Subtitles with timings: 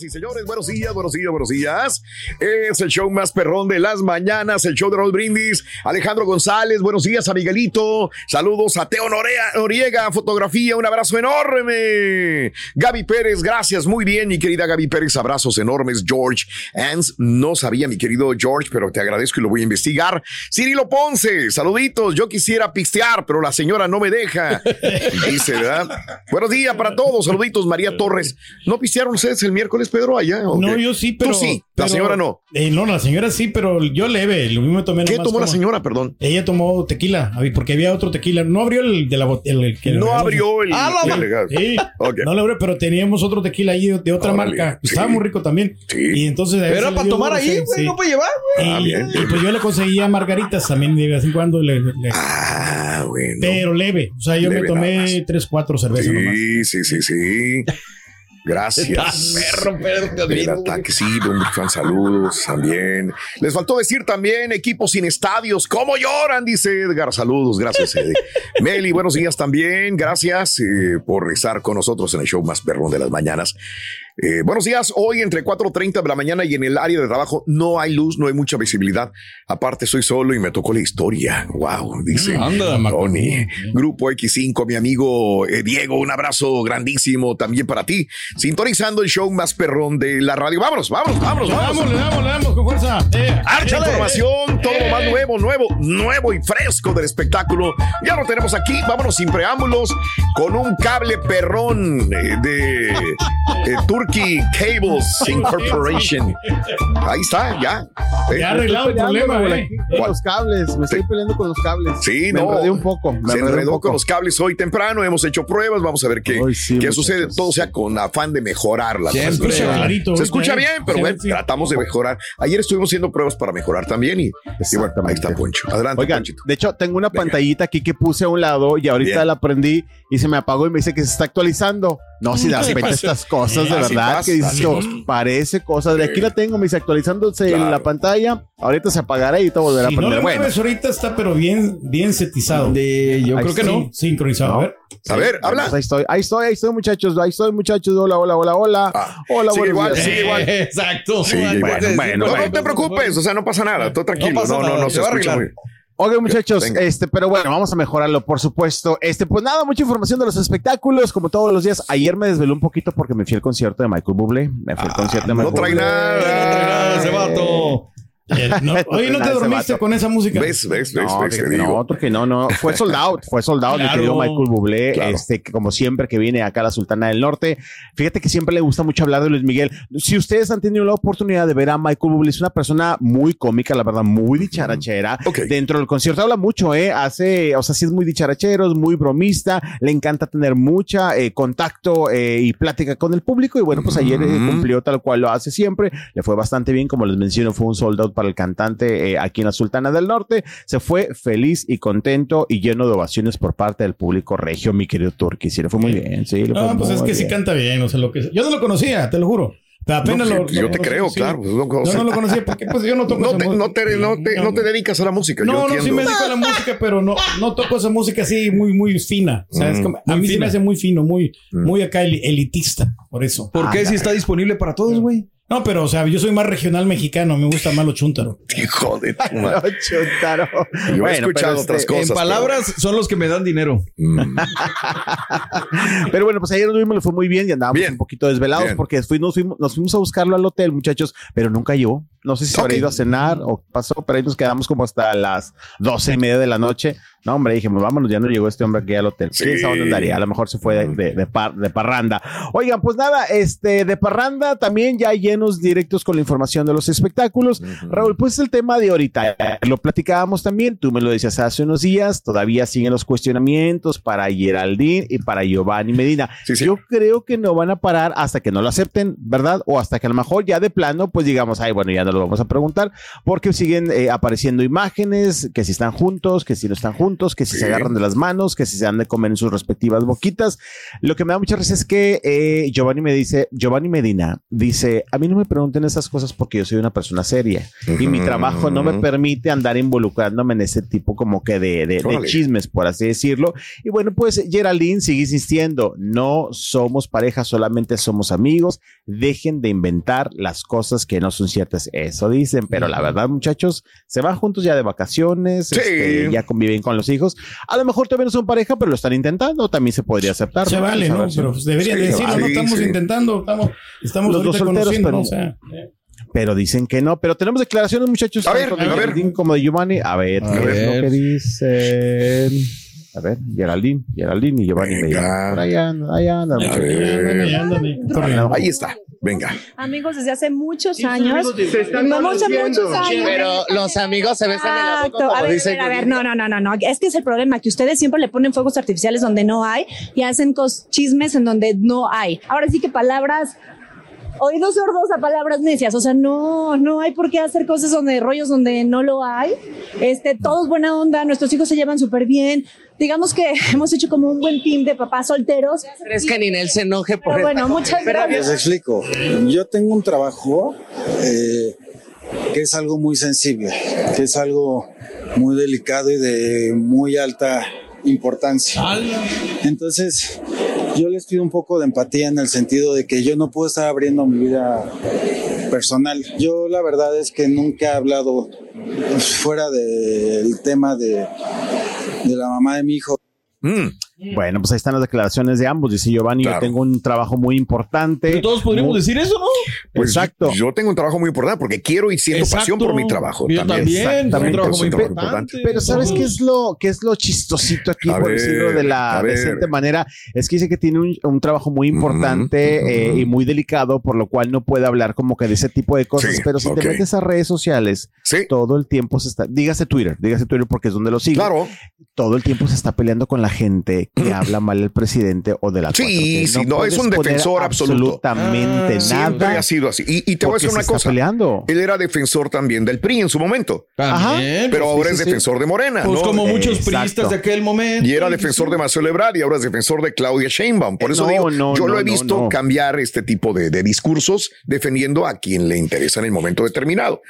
[0.00, 2.02] Señoras y señores, buenos días, buenos días, buenos días.
[2.38, 5.64] Es el show más perrón de las mañanas, el show de Raúl Brindis.
[5.84, 8.10] Alejandro González, buenos días a Miguelito.
[8.26, 12.52] Saludos a Teo Noriega, fotografía, un abrazo enorme.
[12.74, 16.02] Gaby Pérez, gracias, muy bien, mi querida Gaby Pérez, abrazos enormes.
[16.06, 20.22] George Ans, no sabía, mi querido George, pero te agradezco y lo voy a investigar.
[20.50, 22.14] Cirilo Ponce, saluditos.
[22.14, 24.62] Yo quisiera pistear, pero la señora no me deja.
[25.30, 25.88] Dice, ¿verdad?
[26.30, 27.66] Buenos días para todos, saluditos.
[27.66, 30.48] María Torres, ¿no pistearon ustedes el miércoles, Pedro, allá?
[30.48, 30.82] ¿O No, qué?
[30.82, 31.32] yo sí, pero.
[31.32, 32.40] Tú sí, la señora no.
[32.54, 34.48] Eh, no, la señora sí, pero yo leve.
[34.50, 36.16] Lo mismo tomé ¿Qué tomó la señora, perdón?
[36.20, 38.44] Ella tomó tequila, porque había otro tequila.
[38.44, 39.66] No abrió el de la botella.
[39.66, 41.46] El, que le No abrió el- Ah, el legal.
[41.50, 42.18] Sí, Ok.
[42.24, 44.78] no lo abrió, pero teníamos otro tequila ahí de, otra Órale, marca.
[44.82, 44.88] sí.
[44.90, 45.76] Estaba muy rico también.
[45.96, 46.60] Y entonces.
[46.60, 47.84] Pero era para dio tomar ahí, sí, güey, sí.
[47.84, 48.68] no para llevar, güey.
[48.68, 51.60] Y, Ah, bien, y pues yo le conseguía margaritas también de vez en cuando.
[51.62, 53.36] le- le- Ah, bueno.
[53.40, 54.10] Pero leve.
[54.16, 56.34] O sea, yo Leve me tomé tres, cuatro cervezas nomás.
[56.36, 57.64] Sí, sí, sí, sí.
[58.44, 59.34] Gracias.
[59.34, 59.78] Perro,
[60.28, 63.12] te El ataque, sí, un fan saludos también.
[63.40, 65.68] Les faltó decir también equipos sin estadios.
[65.68, 66.44] ¿Cómo lloran?
[66.44, 67.12] Dice Edgar.
[67.12, 67.94] Saludos, gracias.
[68.62, 69.96] Meli, buenos días también.
[69.96, 73.54] Gracias eh, por estar con nosotros en el show más perrón de las mañanas.
[74.22, 74.92] Eh, buenos días.
[74.96, 78.18] Hoy entre 4.30 de la mañana y en el área de trabajo no hay luz,
[78.18, 79.10] no hay mucha visibilidad.
[79.48, 81.46] Aparte, soy solo y me tocó la historia.
[81.54, 83.46] Wow, dice Mm, anda, Tony.
[83.72, 88.08] Grupo X5, mi amigo eh, Diego, un abrazo grandísimo también para ti.
[88.36, 90.60] Sintonizando el show más perrón de la radio.
[90.60, 91.78] Vámonos, vámonos, vámonos, Le vámonos.
[91.78, 92.98] damos, le damos, le damos con fuerza.
[93.14, 93.86] Eh, Archa échale.
[93.86, 97.72] información, todo lo más nuevo, nuevo, nuevo y fresco del espectáculo.
[98.04, 99.94] Ya lo tenemos aquí, vámonos sin preámbulos,
[100.36, 103.76] con un cable perrón eh, de, eh,
[104.10, 106.34] Turkey Cables Incorporation.
[106.96, 107.86] Ahí está, ya.
[108.32, 109.68] Eh, Ya arreglado el problema, güey.
[109.96, 110.08] ¿Cuál?
[110.10, 111.94] los cables, me estoy peleando con los cables.
[112.02, 112.52] Sí, me no.
[112.52, 113.12] enredé un poco.
[113.12, 113.80] Me Se enredó poco.
[113.80, 116.92] con los cables hoy temprano, hemos hecho pruebas, vamos a ver qué, Ay, sí, qué
[116.92, 117.28] sucede.
[117.34, 119.36] Todo sea con afán de mejorar la Siempre.
[119.36, 119.68] transmisión.
[119.68, 120.56] Escucha clarito, Se ahorita, escucha eh.
[120.56, 121.28] bien, pero Sí, bueno, sí.
[121.28, 122.18] tratamos de mejorar.
[122.38, 125.68] Ayer estuvimos haciendo pruebas para mejorar también y, y bueno, ahí está Poncho.
[125.70, 126.42] Adelante, Oigan, Ponchito.
[126.46, 127.22] de hecho, tengo una Venga.
[127.22, 129.26] pantallita aquí que puse a un lado y ahorita Bien.
[129.26, 131.98] la prendí y se me apagó y me dice que se está actualizando.
[132.22, 133.12] No, si Así repente pasa.
[133.12, 134.88] estas cosas de verdad pasa, que dices, "Oh, pasa".
[135.06, 135.96] parece cosas.
[135.96, 138.19] De aquí la tengo, me dice actualizándose en la pantalla.
[138.58, 140.16] Ahorita se apagará y todo volverá Si a no prender.
[140.18, 142.72] lo bueno, mueves ahorita está, pero bien, bien setizado.
[142.72, 143.68] De, yo Ahí creo que sí.
[143.68, 143.88] no.
[143.92, 144.54] Sí, sincronizado.
[144.54, 144.76] A ver.
[145.08, 145.62] A ver, habla.
[145.62, 147.18] pues ahí estoy, ahí estoy, ahí estoy, muchachos.
[147.18, 147.94] Ahí estoy, muchachos.
[147.96, 148.92] Hola, hola, hola, hola.
[148.94, 150.04] Ah, hola, buenos igual, días.
[150.04, 150.42] sigue igual.
[150.48, 151.24] Exacto.
[151.24, 151.60] Sí, igual.
[151.96, 152.44] bueno, No, bueno.
[152.46, 154.40] no te preocupes, o sea, no pasa nada, todo tranquilo.
[154.40, 155.52] pasa No, no, nada, no, se se va a escucha arreglar.
[155.54, 155.64] muy
[156.02, 156.80] Oigan, muchachos, Venga.
[156.80, 158.96] este, pero bueno, vamos a mejorarlo, por supuesto.
[159.02, 161.84] Este, pues nada, mucha información de los espectáculos, como todos los días.
[161.88, 164.48] Ayer me desvelé un poquito porque me fui al concierto de Michael Bublé.
[164.64, 165.82] Me fui al concierto de Ah, no Michael trae Bublé.
[165.84, 166.14] nada.
[166.16, 167.90] No trae nada ese vato.
[168.62, 170.40] No, oye, ¿no te dormiste con esa música?
[170.40, 171.30] ¿Ves, ves, ves, No, ves?
[171.30, 171.66] Te fíjate, digo.
[171.78, 173.94] no, porque no, no, fue sold out, fue sold out, mi Claro.
[173.96, 175.14] querido Michael Bublé, Claro.
[175.14, 177.58] este, que como siempre que viene acá a la Sultana del Norte,
[177.94, 179.70] fíjate que siempre le gusta mucho hablar de Luis Miguel.
[179.96, 183.34] Si ustedes han tenido la oportunidad de ver a Michael Bublé, es una persona muy
[183.34, 185.18] cómica, la verdad, muy dicharachera.
[185.26, 185.38] Ok.
[185.48, 188.94] Dentro del concierto habla mucho, eh, hace, o sea, sí es muy dicharachero, es muy
[188.96, 193.82] bromista, le encanta tener mucha eh, contacto eh, y plática con el público y bueno,
[193.82, 197.16] pues ayer eh, cumplió tal cual lo hace siempre, le fue bastante bien, como les
[197.16, 200.44] menciono, fue un sold out para el cantante eh, aquí en la Sultana del Norte,
[200.66, 204.86] se fue feliz y contento y lleno de ovaciones por parte del público regio, mi
[204.86, 207.22] querido Turki, sí, le fue muy bien, sí, le No, fue pues es que sí
[207.24, 207.30] bien.
[207.30, 209.54] canta bien, o sea, lo que yo no lo conocía, te lo juro.
[209.86, 211.14] Apenas No, lo, sí, yo lo te creo, sí.
[211.16, 213.28] claro, pues, no, o Yo sea, no lo conocía porque pues yo no toco No
[213.30, 213.58] esa te, música.
[213.66, 216.02] no, te, no, te, no te dedicas a la música, yo No, no, sí me
[216.02, 219.46] dedico a la música, pero no, no toco esa música así muy, muy fina.
[219.50, 219.82] O sea, es Mm.
[219.82, 220.40] como- a mí se fina.
[220.40, 221.64] me hace muy fino, muy, Mm.
[221.64, 223.50] muy acá el- elitista, por eso.
[223.50, 225.26] ¿Por qué si está disponible para todos, güey?
[225.50, 228.38] No, pero o sea, yo soy más regional mexicano, me gusta más lo chúntaro.
[228.56, 229.72] Hijo de tu madre.
[229.72, 230.48] No, Chuntaro.
[230.90, 232.10] Yo he Bueno, escuchado pero, otras este, cosas.
[232.10, 233.84] en palabras son los que me dan dinero.
[233.96, 234.36] pero- Mm.
[236.12, 237.92] Pero bueno, pues ayer nos vimos, le fue muy bien y andábamos Bien.
[237.92, 238.76] un poquito desvelados Bien.
[238.76, 242.04] porque nos fuimos, nos fuimos a buscarlo al hotel, muchachos, pero nunca llegó.
[242.22, 244.84] No sé si se habrá ido a cenar o pasó, pero ahí nos quedamos como
[244.84, 246.96] hasta las doce y media de la noche.
[247.24, 249.28] No, hombre, dijimos, vámonos, ya no llegó este hombre aquí al hotel.
[249.32, 249.44] Sí.
[249.44, 250.16] ¿Quién sabe dónde andaría?
[250.16, 252.22] A lo mejor se fue de, de, de par- de parranda.
[252.54, 256.88] Oigan, pues nada, este, de parranda también ya llenos directos con la información de los
[256.88, 257.62] espectáculos.
[257.90, 261.82] Raúl, pues el tema de ahorita, lo platicábamos también, tú me lo decías hace unos
[261.82, 266.30] días, todavía siguen los cuestionamientos para Geraldine y para Giovanni Medina.
[266.46, 266.64] Sí, sí.
[266.64, 269.60] Yo creo que no van a parar hasta que no lo acepten, ¿verdad?
[269.66, 272.12] O hasta que a lo mejor ya de plano, pues digamos, ay, bueno, ya no
[272.12, 272.92] lo vamos a preguntar,
[273.24, 277.09] porque siguen eh, apareciendo imágenes, que si están juntos, que si no están juntos.
[277.10, 277.58] Juntos, que si Sí.
[277.60, 280.58] se agarran de las manos, que si se han de comer en sus respectivas boquitas.
[281.00, 285.04] Lo que me da mucha risa es que eh, Giovanni me dice, Giovanni Medina dice,
[285.10, 287.68] a mí no me pregunten esas cosas porque yo soy una persona seria
[287.98, 292.02] y mi trabajo no me permite andar involucrándome en ese tipo como que de, de-
[292.02, 293.54] de chismes, por así decirlo.
[293.84, 300.30] Y bueno, pues Geraldine sigue insistiendo, no somos pareja, solamente somos amigos, dejen de inventar
[300.34, 301.88] las cosas que no son ciertas.
[301.92, 305.76] Eso dicen, pero la verdad, muchachos, se van juntos ya de vacaciones, Sí.
[305.78, 307.36] este, ya conviven con los hijos.
[307.68, 310.68] A lo mejor todavía no son pareja, pero lo están intentando, también se podría aceptar.
[310.68, 310.82] Se ¿no?
[310.82, 311.26] vale, ¿no?
[311.34, 312.46] Pero pues deberían Sí, de decirlo, sí, ¿no?
[312.46, 312.84] Estamos sí.
[312.84, 313.70] intentando, estamos,
[314.02, 315.20] estamos Los dos solteros, conociendo, pero-.
[315.20, 315.90] O sea, eh.
[316.32, 317.18] pero dicen que no.
[317.20, 318.46] Pero tenemos declaraciones, muchachos.
[318.46, 319.32] A ver, a ver.
[319.32, 320.00] Como de Giovanni.
[320.02, 320.96] A ver, A ¿qué es ver.
[320.96, 322.52] lo que dicen?
[323.14, 324.94] A ver, Geraldine, Geraldine y Giovanni.
[325.02, 325.20] Venga.
[325.20, 325.50] Medina.
[325.50, 326.28] Por ahí anda, ahí.
[328.62, 328.96] Ahí está.
[329.20, 329.50] Venga.
[329.76, 331.44] Amigos desde hace muchos años.
[331.44, 333.22] Muchos, muchos años.
[333.26, 336.22] Pero los amigos se besan en la boca, A ver, a ver, a ver, no,
[336.22, 336.72] no, no, no, no.
[336.80, 339.86] Es que es el problema, que ustedes siempre le ponen fuegos artificiales donde no hay
[340.14, 342.40] y hacen cos- chismes en donde no hay.
[342.48, 343.56] Ahora sí que palabras,
[344.38, 345.94] oídos sordos a palabras necias.
[345.94, 349.50] O sea, no, no hay por qué hacer cosas donde, rollos donde no lo hay.
[350.00, 352.64] Este, todos buena onda, nuestros hijos se llevan súper bien.
[353.00, 355.82] Digamos que hemos hecho como un buen team de papás solteros.
[356.04, 358.46] ¿Crees que Ninel se enoje por Pero bueno, muchas gracias.
[358.46, 359.02] Les explico.
[359.48, 360.74] Yo tengo un trabajo
[361.22, 361.76] eh,
[362.52, 363.72] que es algo muy sensible,
[364.14, 364.86] que es algo
[365.36, 367.64] muy delicado y de muy alta
[368.04, 368.82] importancia.
[369.64, 370.38] Entonces,
[370.94, 373.68] yo les pido un poco de empatía en el sentido de que yo no puedo
[373.68, 374.84] estar abriendo mi vida
[375.70, 376.22] personal.
[376.38, 378.50] Yo la verdad es que nunca he hablado
[379.18, 381.26] fuera del tema de,
[382.24, 383.20] de la mamá de mi hijo.
[383.60, 383.88] Mm,
[384.34, 385.92] Bueno, pues ahí están las declaraciones de ambos.
[385.92, 386.60] Dice Giovanni, Claro.
[386.60, 388.30] yo tengo un trabajo muy importante.
[388.30, 389.46] Pero todos podríamos Muy- decir eso, ¿no?
[389.94, 390.50] pues Exacto.
[390.52, 393.46] Yo tengo un trabajo muy importante porque quiero y siento pasión por mi trabajo.
[393.48, 394.02] Yo también.
[394.08, 394.46] Exactamente.
[394.48, 395.58] Un trabajo muy importante.
[395.64, 398.82] Pero ¿sabes qué es lo qué es lo chistosito aquí, A por ver, decirlo de
[398.84, 400.06] la decente manera?
[400.34, 404.16] Es que dice que tiene un, un trabajo muy importante eh, y muy delicado, por
[404.16, 406.34] lo cual no puede hablar como que de ese tipo de cosas.
[406.36, 406.80] Sí, pero si ok.
[406.80, 410.66] te metes a redes sociales, Sí, todo el tiempo se está, dígase Twitter, dígase Twitter
[410.68, 411.36] porque es donde lo sigo.
[411.40, 411.66] claro.
[412.14, 415.70] Todo el tiempo se está peleando con la gente que habla mal del presidente o
[415.70, 416.46] de la Sí, 4T.
[416.46, 418.20] sí, no, es un defensor absoluto.
[418.22, 419.58] Absolutamente Ah, Siempre nada.
[419.58, 420.04] ha sido así.
[420.06, 421.08] Y, y te voy a decir una cosa.
[421.08, 421.64] peleando.
[421.68, 424.70] Él era defensor también del PRI en su momento, También.
[424.70, 425.30] pero pues, ahora sí, es sí, sí.
[425.30, 426.02] defensor de Morena.
[426.04, 426.26] Pues ¿no?
[426.26, 426.90] como muchos Exacto.
[427.00, 428.06] priistas de aquel momento.
[428.06, 430.98] Y era defensor de Marcelo Ebrard y ahora es defensor de Claudia Sheinbaum.
[430.98, 432.48] Por eso no, digo, no, yo lo he no, visto no.
[432.48, 437.22] cambiar este tipo de, de discursos defendiendo a quien le interesa en el momento determinado.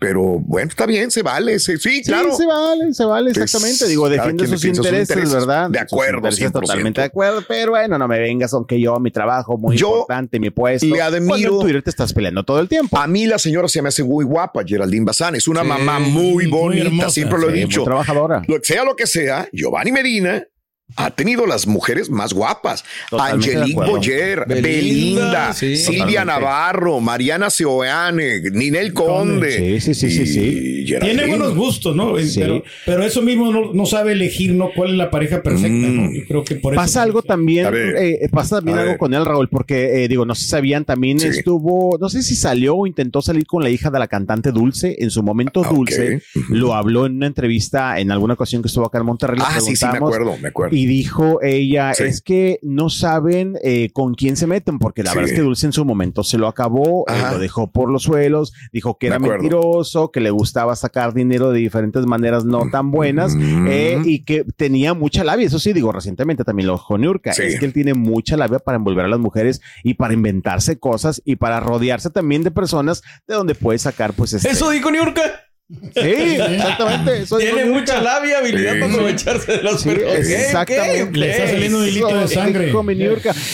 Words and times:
Pero 0.00 0.38
bueno, 0.38 0.68
está 0.68 0.86
bien, 0.86 1.10
se 1.10 1.22
vale. 1.22 1.58
se- 1.58 1.76
sí, 1.76 2.02
claro. 2.04 2.30
Sí, 2.30 2.36
se 2.42 2.46
vale, 2.46 2.94
se 2.94 3.04
vale, 3.04 3.30
exactamente. 3.32 3.88
Digo, 3.88 4.08
defiende 4.08 4.46
sus 4.46 4.60
sus 4.60 4.64
intereses, 4.76 5.08
intereses. 5.10 5.34
¿verdad? 5.34 5.70
De 5.70 5.78
Sus 5.80 5.92
acuerdo, 5.92 6.28
100%. 6.30 6.52
Totalmente 6.60 7.00
de 7.00 7.06
acuerdo, 7.08 7.42
pero 7.48 7.72
bueno, 7.72 7.98
no 7.98 8.06
me 8.06 8.20
vengas, 8.20 8.54
aunque 8.54 8.80
yo, 8.80 8.96
mi 9.00 9.10
trabajo 9.10 9.58
muy 9.58 9.76
Yo 9.76 9.88
importante, 9.88 10.38
mi 10.38 10.50
puesto. 10.50 10.86
le 10.86 10.98
Cuando 10.98 11.16
admiro- 11.18 11.54
en 11.54 11.60
Twitter 11.60 11.82
te 11.82 11.90
estás 11.90 12.12
peleando 12.12 12.44
todo 12.44 12.60
el 12.60 12.68
tiempo. 12.68 12.96
A 12.96 13.08
mí 13.08 13.26
la 13.26 13.38
señora 13.40 13.66
se 13.66 13.82
me 13.82 13.88
hace 13.88 14.04
muy 14.04 14.24
guapa, 14.24 14.62
Geraldine 14.64 15.04
Bazán. 15.04 15.34
Es 15.34 15.48
una 15.48 15.62
Sí, 15.62 15.66
mamá 15.68 15.98
muy 15.98 16.12
muy 16.12 16.46
bonita, 16.46 16.84
hermosa. 16.86 17.10
siempre 17.10 17.38
lo 17.40 17.48
he 17.48 17.52
Sí, 17.54 17.58
muy 17.58 17.64
dicho. 17.66 17.82
trabajadora. 17.82 18.42
Lo, 18.46 18.58
sea 18.62 18.84
lo 18.84 18.94
que 18.94 19.06
sea, 19.08 19.48
Giovanni 19.52 19.90
Medina 19.90 20.46
ha 20.96 21.10
tenido 21.10 21.46
las 21.46 21.66
mujeres 21.66 22.10
más 22.10 22.32
guapas. 22.32 22.84
Totalmente 23.10 23.56
Angelique. 23.56 23.80
Boyer, 23.90 24.44
Belinda, 24.46 24.62
Belinda, 24.68 25.52
sí. 25.52 25.76
Silvia 25.76 26.22
Totalmente. 26.22 26.24
Navarro, 26.26 27.00
Mariana 27.00 27.50
Seoane, 27.50 28.40
Ninel 28.50 28.92
Conde. 28.92 29.80
Sí, 29.80 29.94
sí, 29.94 30.10
sí. 30.10 30.84
Tiene 31.00 31.26
buenos 31.26 31.54
gustos, 31.54 31.94
¿no? 31.94 32.18
Sí. 32.18 32.40
Pero, 32.40 32.62
pero 32.86 33.04
eso 33.04 33.22
mismo 33.22 33.52
no, 33.52 33.72
no 33.72 33.86
sabe 33.86 34.12
elegir, 34.12 34.54
¿no? 34.54 34.70
¿Cuál 34.74 34.90
es 34.92 34.96
la 34.96 35.10
pareja 35.10 35.42
perfecta? 35.42 35.68
¿no? 35.68 36.02
Mm. 36.10 36.14
Yo 36.14 36.22
creo 36.26 36.44
que 36.44 36.56
por 36.56 36.72
eso. 36.72 36.80
Pasa 36.80 37.02
algo 37.02 37.22
también, 37.22 37.70
ver. 37.70 37.96
eh, 37.96 38.28
pasa 38.32 38.56
también 38.56 38.78
algo 38.78 38.98
con 38.98 39.12
él, 39.14 39.24
Raúl, 39.24 39.48
porque 39.48 40.04
eh, 40.04 40.08
digo, 40.08 40.24
no 40.24 40.34
sé 40.34 40.44
si 40.44 40.48
sabían, 40.48 40.84
también 40.84 41.20
Sí. 41.20 41.28
estuvo, 41.28 41.98
no 42.00 42.08
sé 42.08 42.22
si 42.22 42.34
salió 42.34 42.74
o 42.76 42.86
intentó 42.86 43.20
salir 43.22 43.46
con 43.46 43.62
la 43.62 43.70
hija 43.70 43.90
de 43.90 43.98
la 43.98 44.08
cantante 44.08 44.50
Dulce, 44.52 44.96
en 44.98 45.10
su 45.10 45.22
momento 45.22 45.62
Ah, 45.64 45.68
Dulce, 45.70 46.22
lo 46.48 46.74
habló 46.74 47.06
en 47.06 47.16
una 47.16 47.26
entrevista 47.26 47.98
en 48.00 48.10
alguna 48.10 48.34
ocasión 48.34 48.62
que 48.62 48.68
estuvo 48.68 48.86
acá 48.86 48.98
en 48.98 49.06
Monterrey. 49.06 49.40
Ah, 49.44 49.60
sí, 49.60 49.76
sí, 49.76 49.84
me 49.86 49.98
acuerdo, 49.98 50.36
me 50.40 50.48
acuerdo. 50.48 50.74
Y 50.78 50.86
dijo 50.86 51.40
ella, 51.42 51.92
Sí. 51.94 52.04
es 52.04 52.20
que 52.22 52.58
no 52.62 52.88
saben 52.90 53.56
eh, 53.62 53.90
con 53.92 54.14
quién 54.14 54.36
se 54.36 54.46
meten, 54.46 54.78
porque 54.78 55.02
la 55.02 55.10
Sí. 55.10 55.16
verdad 55.16 55.30
es 55.32 55.36
que 55.36 55.42
Dulce 55.42 55.66
en 55.66 55.72
su 55.72 55.84
momento 55.84 56.22
se 56.22 56.38
lo 56.38 56.46
acabó, 56.46 57.04
eh, 57.08 57.12
lo 57.32 57.38
dejó 57.38 57.70
por 57.72 57.90
los 57.90 58.04
suelos, 58.04 58.52
dijo 58.72 58.96
que 58.98 59.08
era 59.08 59.18
mentiroso, 59.18 60.10
que 60.10 60.20
le 60.20 60.30
gustaba 60.30 60.76
sacar 60.76 61.14
dinero 61.14 61.50
de 61.50 61.58
diferentes 61.58 62.06
maneras 62.06 62.44
no 62.44 62.70
tan 62.70 62.90
buenas, 62.90 63.34
Mm. 63.34 63.66
eh, 63.68 63.98
y 64.04 64.24
que 64.24 64.44
tenía 64.56 64.94
mucha 64.94 65.24
labia. 65.24 65.46
Eso 65.46 65.58
sí, 65.58 65.72
digo, 65.72 65.90
recientemente 65.92 66.44
también 66.44 66.66
lo 66.68 66.74
dijo 66.74 66.96
Niurka, 66.98 67.32
Sí. 67.32 67.42
es 67.42 67.58
que 67.58 67.66
él 67.66 67.72
tiene 67.72 67.94
mucha 67.94 68.36
labia 68.36 68.58
para 68.58 68.76
envolver 68.76 69.04
a 69.04 69.08
las 69.08 69.18
mujeres 69.20 69.60
y 69.82 69.94
para 69.94 70.14
inventarse 70.14 70.78
cosas 70.78 71.20
y 71.24 71.36
para 71.36 71.60
rodearse 71.60 72.10
también 72.10 72.44
de 72.44 72.50
personas 72.50 73.02
de 73.26 73.34
donde 73.34 73.54
puede 73.54 73.78
sacar, 73.78 74.12
pues, 74.12 74.32
este... 74.34 74.48
Eso 74.50 74.70
dijo 74.70 74.90
Niurka. 74.90 75.22
Sí, 75.94 76.00
exactamente. 76.00 77.22
Eso 77.22 77.36
Tiene 77.38 77.66
mucha 77.66 78.00
labia, 78.00 78.38
habilidad 78.38 78.72
Sí. 78.74 78.80
para 78.80 78.92
aprovecharse 78.92 79.52
de 79.52 79.62
los 79.62 79.80
Sí, 79.82 79.88
perros. 79.90 80.14
Exactamente. 80.14 81.10
¿Qué? 81.12 81.18
Le 81.18 81.30
está 81.30 81.46
saliendo 81.48 81.78
un 81.78 81.86
hilito 81.86 82.16
de 82.18 82.28
sangre. 82.28 82.72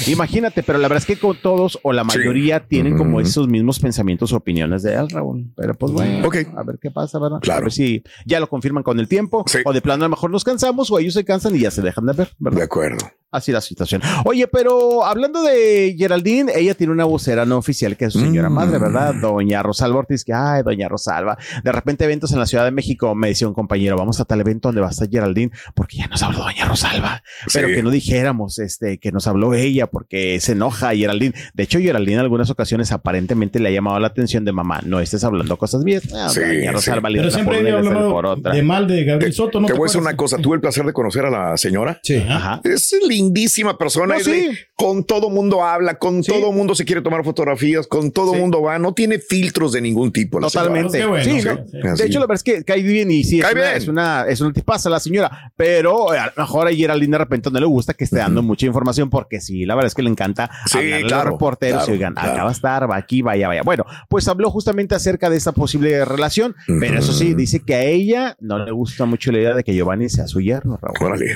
Imagínate, 0.06 0.62
pero 0.62 0.78
la 0.78 0.88
verdad 0.88 0.98
es 0.98 1.06
que 1.06 1.16
con 1.16 1.36
todos 1.36 1.78
o 1.82 1.92
la 1.92 2.02
Sí. 2.04 2.16
mayoría 2.18 2.60
tienen 2.60 2.96
como 2.96 3.20
esos 3.20 3.48
mismos 3.48 3.80
pensamientos 3.80 4.32
o 4.32 4.36
opiniones 4.36 4.82
de 4.82 4.94
él, 4.94 5.10
Raúl. 5.10 5.52
Pero 5.56 5.74
pues 5.74 5.92
bueno, 5.92 6.28
a 6.56 6.62
ver 6.62 6.78
qué 6.80 6.90
pasa, 6.90 7.18
¿verdad? 7.18 7.38
Claro. 7.40 7.60
A 7.60 7.62
ver 7.64 7.72
si 7.72 8.02
ya 8.26 8.40
lo 8.40 8.48
confirman 8.48 8.82
con 8.82 9.00
el 9.00 9.08
tiempo 9.08 9.44
Sí. 9.46 9.58
o 9.64 9.72
de 9.72 9.80
plano 9.82 10.04
a 10.04 10.06
lo 10.08 10.10
mejor 10.10 10.30
nos 10.30 10.44
cansamos 10.44 10.90
o 10.90 10.98
ellos 10.98 11.14
se 11.14 11.24
cansan 11.24 11.54
y 11.56 11.60
ya 11.60 11.70
se 11.70 11.82
dejan 11.82 12.06
de 12.06 12.12
ver, 12.12 12.28
¿verdad? 12.38 12.58
De 12.58 12.64
acuerdo. 12.64 13.10
Así 13.34 13.52
la 13.52 13.60
situación. 13.60 14.00
Oye, 14.24 14.46
pero 14.46 15.04
hablando 15.04 15.42
de 15.42 15.94
Geraldine, 15.98 16.52
ella 16.54 16.74
tiene 16.74 16.92
una 16.92 17.04
vocera 17.04 17.44
no 17.44 17.56
oficial 17.58 17.96
que 17.96 18.06
es 18.06 18.12
su 18.12 18.20
señora 18.20 18.48
Mm. 18.48 18.52
madre, 18.54 18.78
¿verdad? 18.78 19.14
Doña 19.14 19.62
Rosalba 19.62 19.98
Ortiz, 19.98 20.24
que 20.24 20.32
ay, 20.32 20.62
doña 20.62 20.88
Rosalba. 20.88 21.36
De 21.62 21.72
repente 21.72 22.04
eventos 22.04 22.32
en 22.32 22.38
la 22.38 22.46
Ciudad 22.46 22.64
de 22.64 22.70
México, 22.70 23.14
me 23.14 23.28
decía 23.28 23.48
un 23.48 23.54
compañero, 23.54 23.96
vamos 23.96 24.20
a 24.20 24.24
tal 24.24 24.40
evento 24.40 24.68
donde 24.68 24.80
va 24.80 24.88
a 24.88 24.90
estar 24.90 25.08
Geraldine, 25.10 25.50
porque 25.74 25.96
ya 25.98 26.06
nos 26.06 26.22
habló 26.22 26.38
doña 26.38 26.64
Rosalba. 26.66 27.22
Pero 27.52 27.68
Sí. 27.68 27.74
que 27.74 27.82
no 27.82 27.90
dijéramos, 27.90 28.58
este, 28.58 28.98
que 28.98 29.10
nos 29.12 29.26
habló 29.26 29.54
ella, 29.54 29.86
porque 29.88 30.38
se 30.40 30.52
enoja 30.52 30.94
Geraldine. 30.94 31.34
De 31.54 31.62
hecho, 31.64 31.78
Geraldine 31.80 32.14
en 32.14 32.20
algunas 32.20 32.50
ocasiones 32.50 32.92
aparentemente 32.92 33.58
le 33.60 33.68
ha 33.68 33.72
llamado 33.72 33.98
la 33.98 34.06
atención 34.08 34.44
de 34.44 34.52
mamá, 34.52 34.80
no 34.84 35.00
estés 35.00 35.24
hablando 35.24 35.56
cosas 35.56 35.82
bien. 35.84 36.00
Ah, 36.14 36.28
Sí, 36.28 36.40
doña 36.40 36.72
Rosalba 36.72 37.10
le 37.10 37.18
Pero 37.18 37.30
siempre 37.30 37.58
por 37.60 37.74
hablado 37.74 38.10
por 38.12 38.26
otra. 38.26 38.52
de 38.54 38.62
mal 38.62 38.86
de 38.86 39.04
Gabriel 39.04 39.32
Soto, 39.32 39.60
¿no? 39.60 39.66
Te 39.66 39.72
voy 39.72 39.82
a 39.82 39.86
decir 39.86 40.00
una 40.00 40.16
cosa. 40.16 40.38
Tuve 40.38 40.54
el 40.56 40.60
placer 40.60 40.84
de 40.84 40.92
conocer 40.92 41.24
a 41.26 41.30
la 41.30 41.56
señora. 41.56 41.98
Sí. 42.02 42.16
Ajá. 42.28 42.60
Es 42.64 42.92
lindísima 43.24 43.76
persona. 43.78 44.14
No, 44.18 44.20
sí. 44.20 44.48
con 44.76 45.04
todo 45.04 45.30
mundo 45.30 45.62
habla, 45.64 45.98
con 45.98 46.22
todo 46.22 46.50
mundo 46.52 46.74
se 46.74 46.84
quiere 46.84 47.00
tomar 47.00 47.22
fotografías, 47.24 47.86
con 47.86 48.10
todo 48.10 48.32
Sí. 48.34 48.38
mundo 48.40 48.60
va. 48.62 48.78
No 48.78 48.92
tiene 48.92 49.18
filtros 49.18 49.72
de 49.72 49.80
ningún 49.80 50.12
tipo. 50.12 50.40
la 50.40 50.48
Totalmente. 50.48 51.04
Bueno, 51.06 51.24
Sí, 51.24 51.40
sí, 51.40 51.48
no. 51.48 51.94
De 51.96 52.04
hecho, 52.06 52.18
la 52.18 52.26
verdad 52.26 52.34
es 52.34 52.42
que 52.42 52.64
cae 52.64 52.82
bien 52.82 53.10
y 53.10 53.22
sí, 53.24 53.38
es 53.38 53.44
Cae 53.44 53.54
una, 53.54 53.62
bien. 53.62 53.76
es 53.76 53.88
una, 53.88 54.24
es 54.28 54.40
una 54.40 54.52
tipaza 54.52 54.90
la 54.90 54.98
señora, 55.00 55.52
pero 55.56 56.10
a 56.10 56.26
lo 56.26 56.32
mejor 56.42 56.66
a 56.68 56.72
Geraldine 56.72 57.12
de 57.12 57.18
repente 57.18 57.50
no 57.50 57.60
le 57.60 57.66
gusta 57.66 57.94
que 57.94 58.04
esté 58.04 58.18
dando 58.18 58.42
mucha 58.42 58.66
información 58.66 59.10
porque 59.10 59.40
sí, 59.40 59.64
la 59.64 59.74
verdad 59.74 59.86
es 59.88 59.94
que 59.94 60.02
le 60.02 60.10
encanta 60.10 60.50
Sí, 60.66 60.78
hablarle 60.78 60.94
a 60.96 61.00
los 61.00 61.08
claro, 61.12 61.30
reporteros 61.30 61.78
claro, 61.78 61.92
y 61.92 61.94
oigan, 61.96 62.14
claro. 62.14 62.32
acá 62.32 62.42
va 62.44 62.48
a 62.48 62.52
estar, 62.52 62.90
va 62.90 62.96
aquí, 62.96 63.22
vaya, 63.22 63.48
vaya. 63.48 63.62
Bueno, 63.62 63.84
pues 64.08 64.26
habló 64.28 64.50
justamente 64.50 64.94
acerca 64.94 65.30
de 65.30 65.36
esta 65.36 65.52
posible 65.52 66.04
relación, 66.04 66.54
pero 66.66 66.98
eso 66.98 67.12
sí, 67.12 67.34
dice 67.34 67.60
que 67.64 67.74
a 67.74 67.84
ella 67.84 68.36
no 68.40 68.58
le 68.64 68.72
gusta 68.72 69.04
mucho 69.04 69.30
la 69.32 69.38
idea 69.38 69.54
de 69.54 69.62
que 69.64 69.72
Giovanni 69.74 70.08
sea 70.08 70.26
su 70.26 70.40
yerno, 70.40 70.78
Raúl. 70.82 70.96
Órale. 71.12 71.34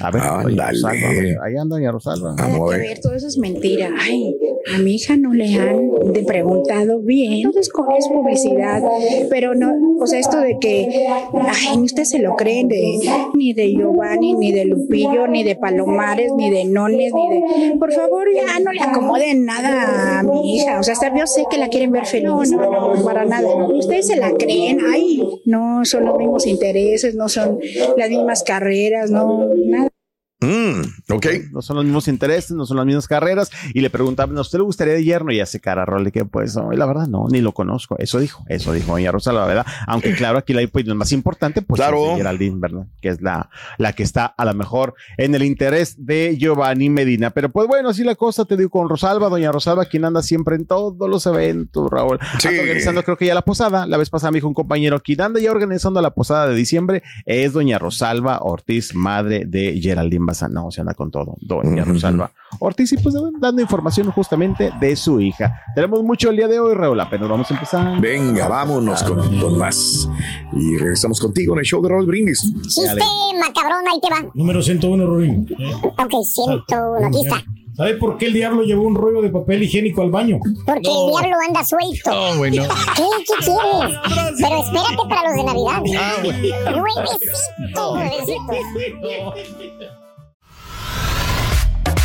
A 0.00 0.10
ver, 0.10 0.22
Ándale. 0.22 0.78
Ahí 1.42 1.56
anda 1.56 1.76
doña 1.76 1.92
Rosalba. 1.92 2.34
Vamos 2.36 2.72
a 2.72 2.76
ver. 2.76 2.88
ver, 2.88 3.00
todo 3.00 3.14
eso 3.14 3.26
es 3.26 3.38
mentira. 3.38 3.90
Ay, 4.00 4.36
a 4.74 4.78
mi 4.78 4.94
hija 4.94 5.16
no 5.16 5.32
le 5.32 5.54
han 5.54 6.12
de 6.12 6.22
preguntado 6.22 7.00
bien. 7.00 7.32
Entonces, 7.32 7.68
con 7.68 7.90
es 7.92 8.08
publicidad. 8.08 8.82
Pero 9.28 9.54
no, 9.54 9.72
o 10.00 10.06
sea, 10.06 10.18
esto 10.18 10.38
de 10.40 10.58
que, 10.60 11.08
ay, 11.32 11.76
ni 11.76 11.84
usted 11.84 12.04
se 12.04 12.18
lo 12.18 12.36
creen 12.36 12.68
de, 12.68 12.98
ni 13.34 13.52
de 13.52 13.72
Giovanni, 13.72 14.34
ni 14.34 14.52
de 14.52 14.64
Lupillo, 14.64 15.26
ni 15.26 15.42
de 15.42 15.56
Palomares, 15.56 16.32
ni 16.36 16.50
de 16.50 16.64
Nones, 16.64 17.12
ni 17.12 17.28
de. 17.28 17.76
Por 17.78 17.92
favor, 17.92 18.26
ya 18.34 18.60
no 18.60 18.72
le 18.72 18.80
acomoden 18.80 19.44
nada 19.44 20.20
a 20.20 20.22
mi 20.22 20.56
hija. 20.56 20.78
O 20.78 20.82
sea, 20.82 20.94
hasta 20.94 21.16
yo 21.16 21.26
sé 21.26 21.44
que 21.50 21.58
la 21.58 21.68
quieren 21.68 21.92
ver 21.92 22.06
feliz. 22.06 22.28
No, 22.28 22.42
no, 22.44 22.94
no, 22.94 23.04
para 23.04 23.24
nada. 23.24 23.48
Ustedes 23.66 24.06
se 24.06 24.16
la 24.16 24.32
creen. 24.32 24.78
Ay, 24.92 25.22
no 25.44 25.84
son 25.84 26.04
los 26.04 26.16
mismos 26.16 26.46
intereses, 26.46 27.14
no 27.14 27.28
son 27.28 27.58
las 27.96 28.10
mismas 28.10 28.42
carreras, 28.42 29.10
no, 29.10 29.48
nada. 29.54 29.89
Mm, 30.40 31.12
ok. 31.12 31.26
no 31.52 31.60
son 31.62 31.76
los 31.76 31.84
mismos 31.84 32.08
intereses, 32.08 32.52
no 32.52 32.64
son 32.66 32.78
las 32.78 32.86
mismas 32.86 33.06
carreras. 33.06 33.50
Y 33.74 33.80
le 33.80 33.90
preguntaban, 33.90 34.36
¿a 34.38 34.40
usted 34.40 34.58
le 34.58 34.64
gustaría 34.64 34.94
de 34.94 35.04
yerno? 35.04 35.32
Y 35.32 35.40
hace 35.40 35.60
cara 35.60 35.84
rol 35.84 36.10
que, 36.10 36.24
pues, 36.24 36.56
no, 36.56 36.70
la 36.72 36.86
verdad, 36.86 37.06
no, 37.08 37.28
ni 37.30 37.40
lo 37.40 37.52
conozco. 37.52 37.96
Eso 37.98 38.18
dijo, 38.18 38.44
eso 38.48 38.72
dijo 38.72 38.92
doña 38.92 39.12
Rosa, 39.12 39.32
la 39.32 39.44
verdad. 39.46 39.66
Aunque 39.86 40.14
claro, 40.14 40.38
aquí 40.38 40.52
la 40.54 40.64
opinión 40.64 40.96
más 40.96 41.12
importante, 41.12 41.62
pues, 41.62 41.78
Claro. 41.80 42.12
es 42.12 42.16
Geraldine, 42.18 42.56
¿verdad? 42.58 42.86
Que 43.02 43.08
es 43.10 43.20
la, 43.20 43.50
la 43.78 43.92
que 43.92 44.02
está 44.02 44.24
a 44.26 44.44
lo 44.44 44.54
mejor 44.54 44.94
en 45.18 45.34
el 45.34 45.42
interés 45.42 45.94
de 46.06 46.36
Giovanni 46.38 46.88
Medina. 46.90 47.30
Pero 47.30 47.50
pues 47.50 47.66
bueno, 47.68 47.90
así 47.90 48.02
la 48.04 48.14
cosa, 48.14 48.44
te 48.44 48.56
digo, 48.56 48.70
con 48.70 48.88
Rosalba, 48.88 49.28
doña 49.28 49.52
Rosalba, 49.52 49.84
quien 49.84 50.04
anda 50.04 50.22
siempre 50.22 50.56
en 50.56 50.64
todos 50.66 51.08
los 51.08 51.26
eventos, 51.26 51.90
Raúl. 51.90 52.18
Sí. 52.38 52.48
Organizando, 52.48 53.02
creo 53.02 53.16
que 53.16 53.26
ya 53.26 53.34
la 53.34 53.42
posada. 53.42 53.86
La 53.86 53.96
vez 53.98 54.08
pasada 54.10 54.30
me 54.30 54.36
dijo 54.36 54.48
un 54.48 54.54
compañero, 54.54 55.00
quien 55.00 55.20
anda 55.20 55.38
ya 55.40 55.50
organizando 55.50 56.00
la 56.00 56.10
posada 56.14 56.46
de 56.48 56.54
diciembre 56.54 57.02
es 57.26 57.52
doña 57.52 57.78
Rosalba 57.78 58.38
Ortiz, 58.42 58.94
madre 58.94 59.44
de 59.46 59.78
Geraldine 59.82 60.24
Bazán. 60.30 60.52
No, 60.52 60.70
se 60.70 60.80
anda 60.80 60.94
con 60.94 61.10
todo, 61.10 61.36
doña. 61.40 61.84
Rosalba 61.84 62.30
Ortiz, 62.58 62.92
y 62.92 62.96
pues 62.98 63.14
dando 63.40 63.60
información 63.60 64.10
justamente 64.10 64.70
de 64.80 64.96
su 64.96 65.20
hija. 65.20 65.62
Tenemos 65.74 66.02
mucho 66.02 66.30
el 66.30 66.36
día 66.36 66.48
de 66.48 66.58
hoy, 66.58 66.74
Raúl, 66.74 67.00
apenas 67.00 67.28
vamos 67.28 67.50
a 67.50 67.54
empezar. 67.54 68.00
Venga, 68.00 68.48
vámonos 68.48 69.02
con, 69.02 69.40
con 69.40 69.58
más. 69.58 70.08
Y 70.52 70.76
regresamos 70.76 71.20
contigo 71.20 71.54
en 71.54 71.60
el 71.60 71.64
show 71.64 71.82
de 71.82 71.88
Raúl 71.88 72.06
Brindis. 72.06 72.40
Chiste 72.62 73.00
macabrón, 73.40 73.84
ahí 73.90 74.00
te 74.00 74.10
va. 74.10 74.30
Número 74.34 74.62
101, 74.62 75.06
Rurín. 75.06 75.48
Ok, 75.82 76.14
101, 76.22 77.06
aquí 77.06 77.20
está. 77.24 77.44
¿Sabe 77.76 77.94
por 77.94 78.18
qué 78.18 78.26
el 78.26 78.34
diablo 78.34 78.62
llevó 78.62 78.82
un 78.82 78.94
rollo 78.94 79.22
de 79.22 79.30
papel 79.30 79.62
higiénico 79.62 80.02
al 80.02 80.10
baño? 80.10 80.38
Porque 80.66 80.90
el 80.90 81.12
diablo 81.12 81.36
anda 81.48 81.64
suelto. 81.64 82.10
No, 82.10 82.36
bueno. 82.36 82.62
¿Qué? 82.96 83.02
¿Qué 83.26 83.34
quieres? 83.44 83.98
Pero 84.38 84.58
espérate 84.58 85.02
para 85.08 85.28
los 85.28 85.36
de 85.36 85.44
Navidad. 85.44 85.80
Nuevecito, 86.76 87.94
nuevecito. 87.94 88.52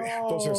Entonces, 0.00 0.58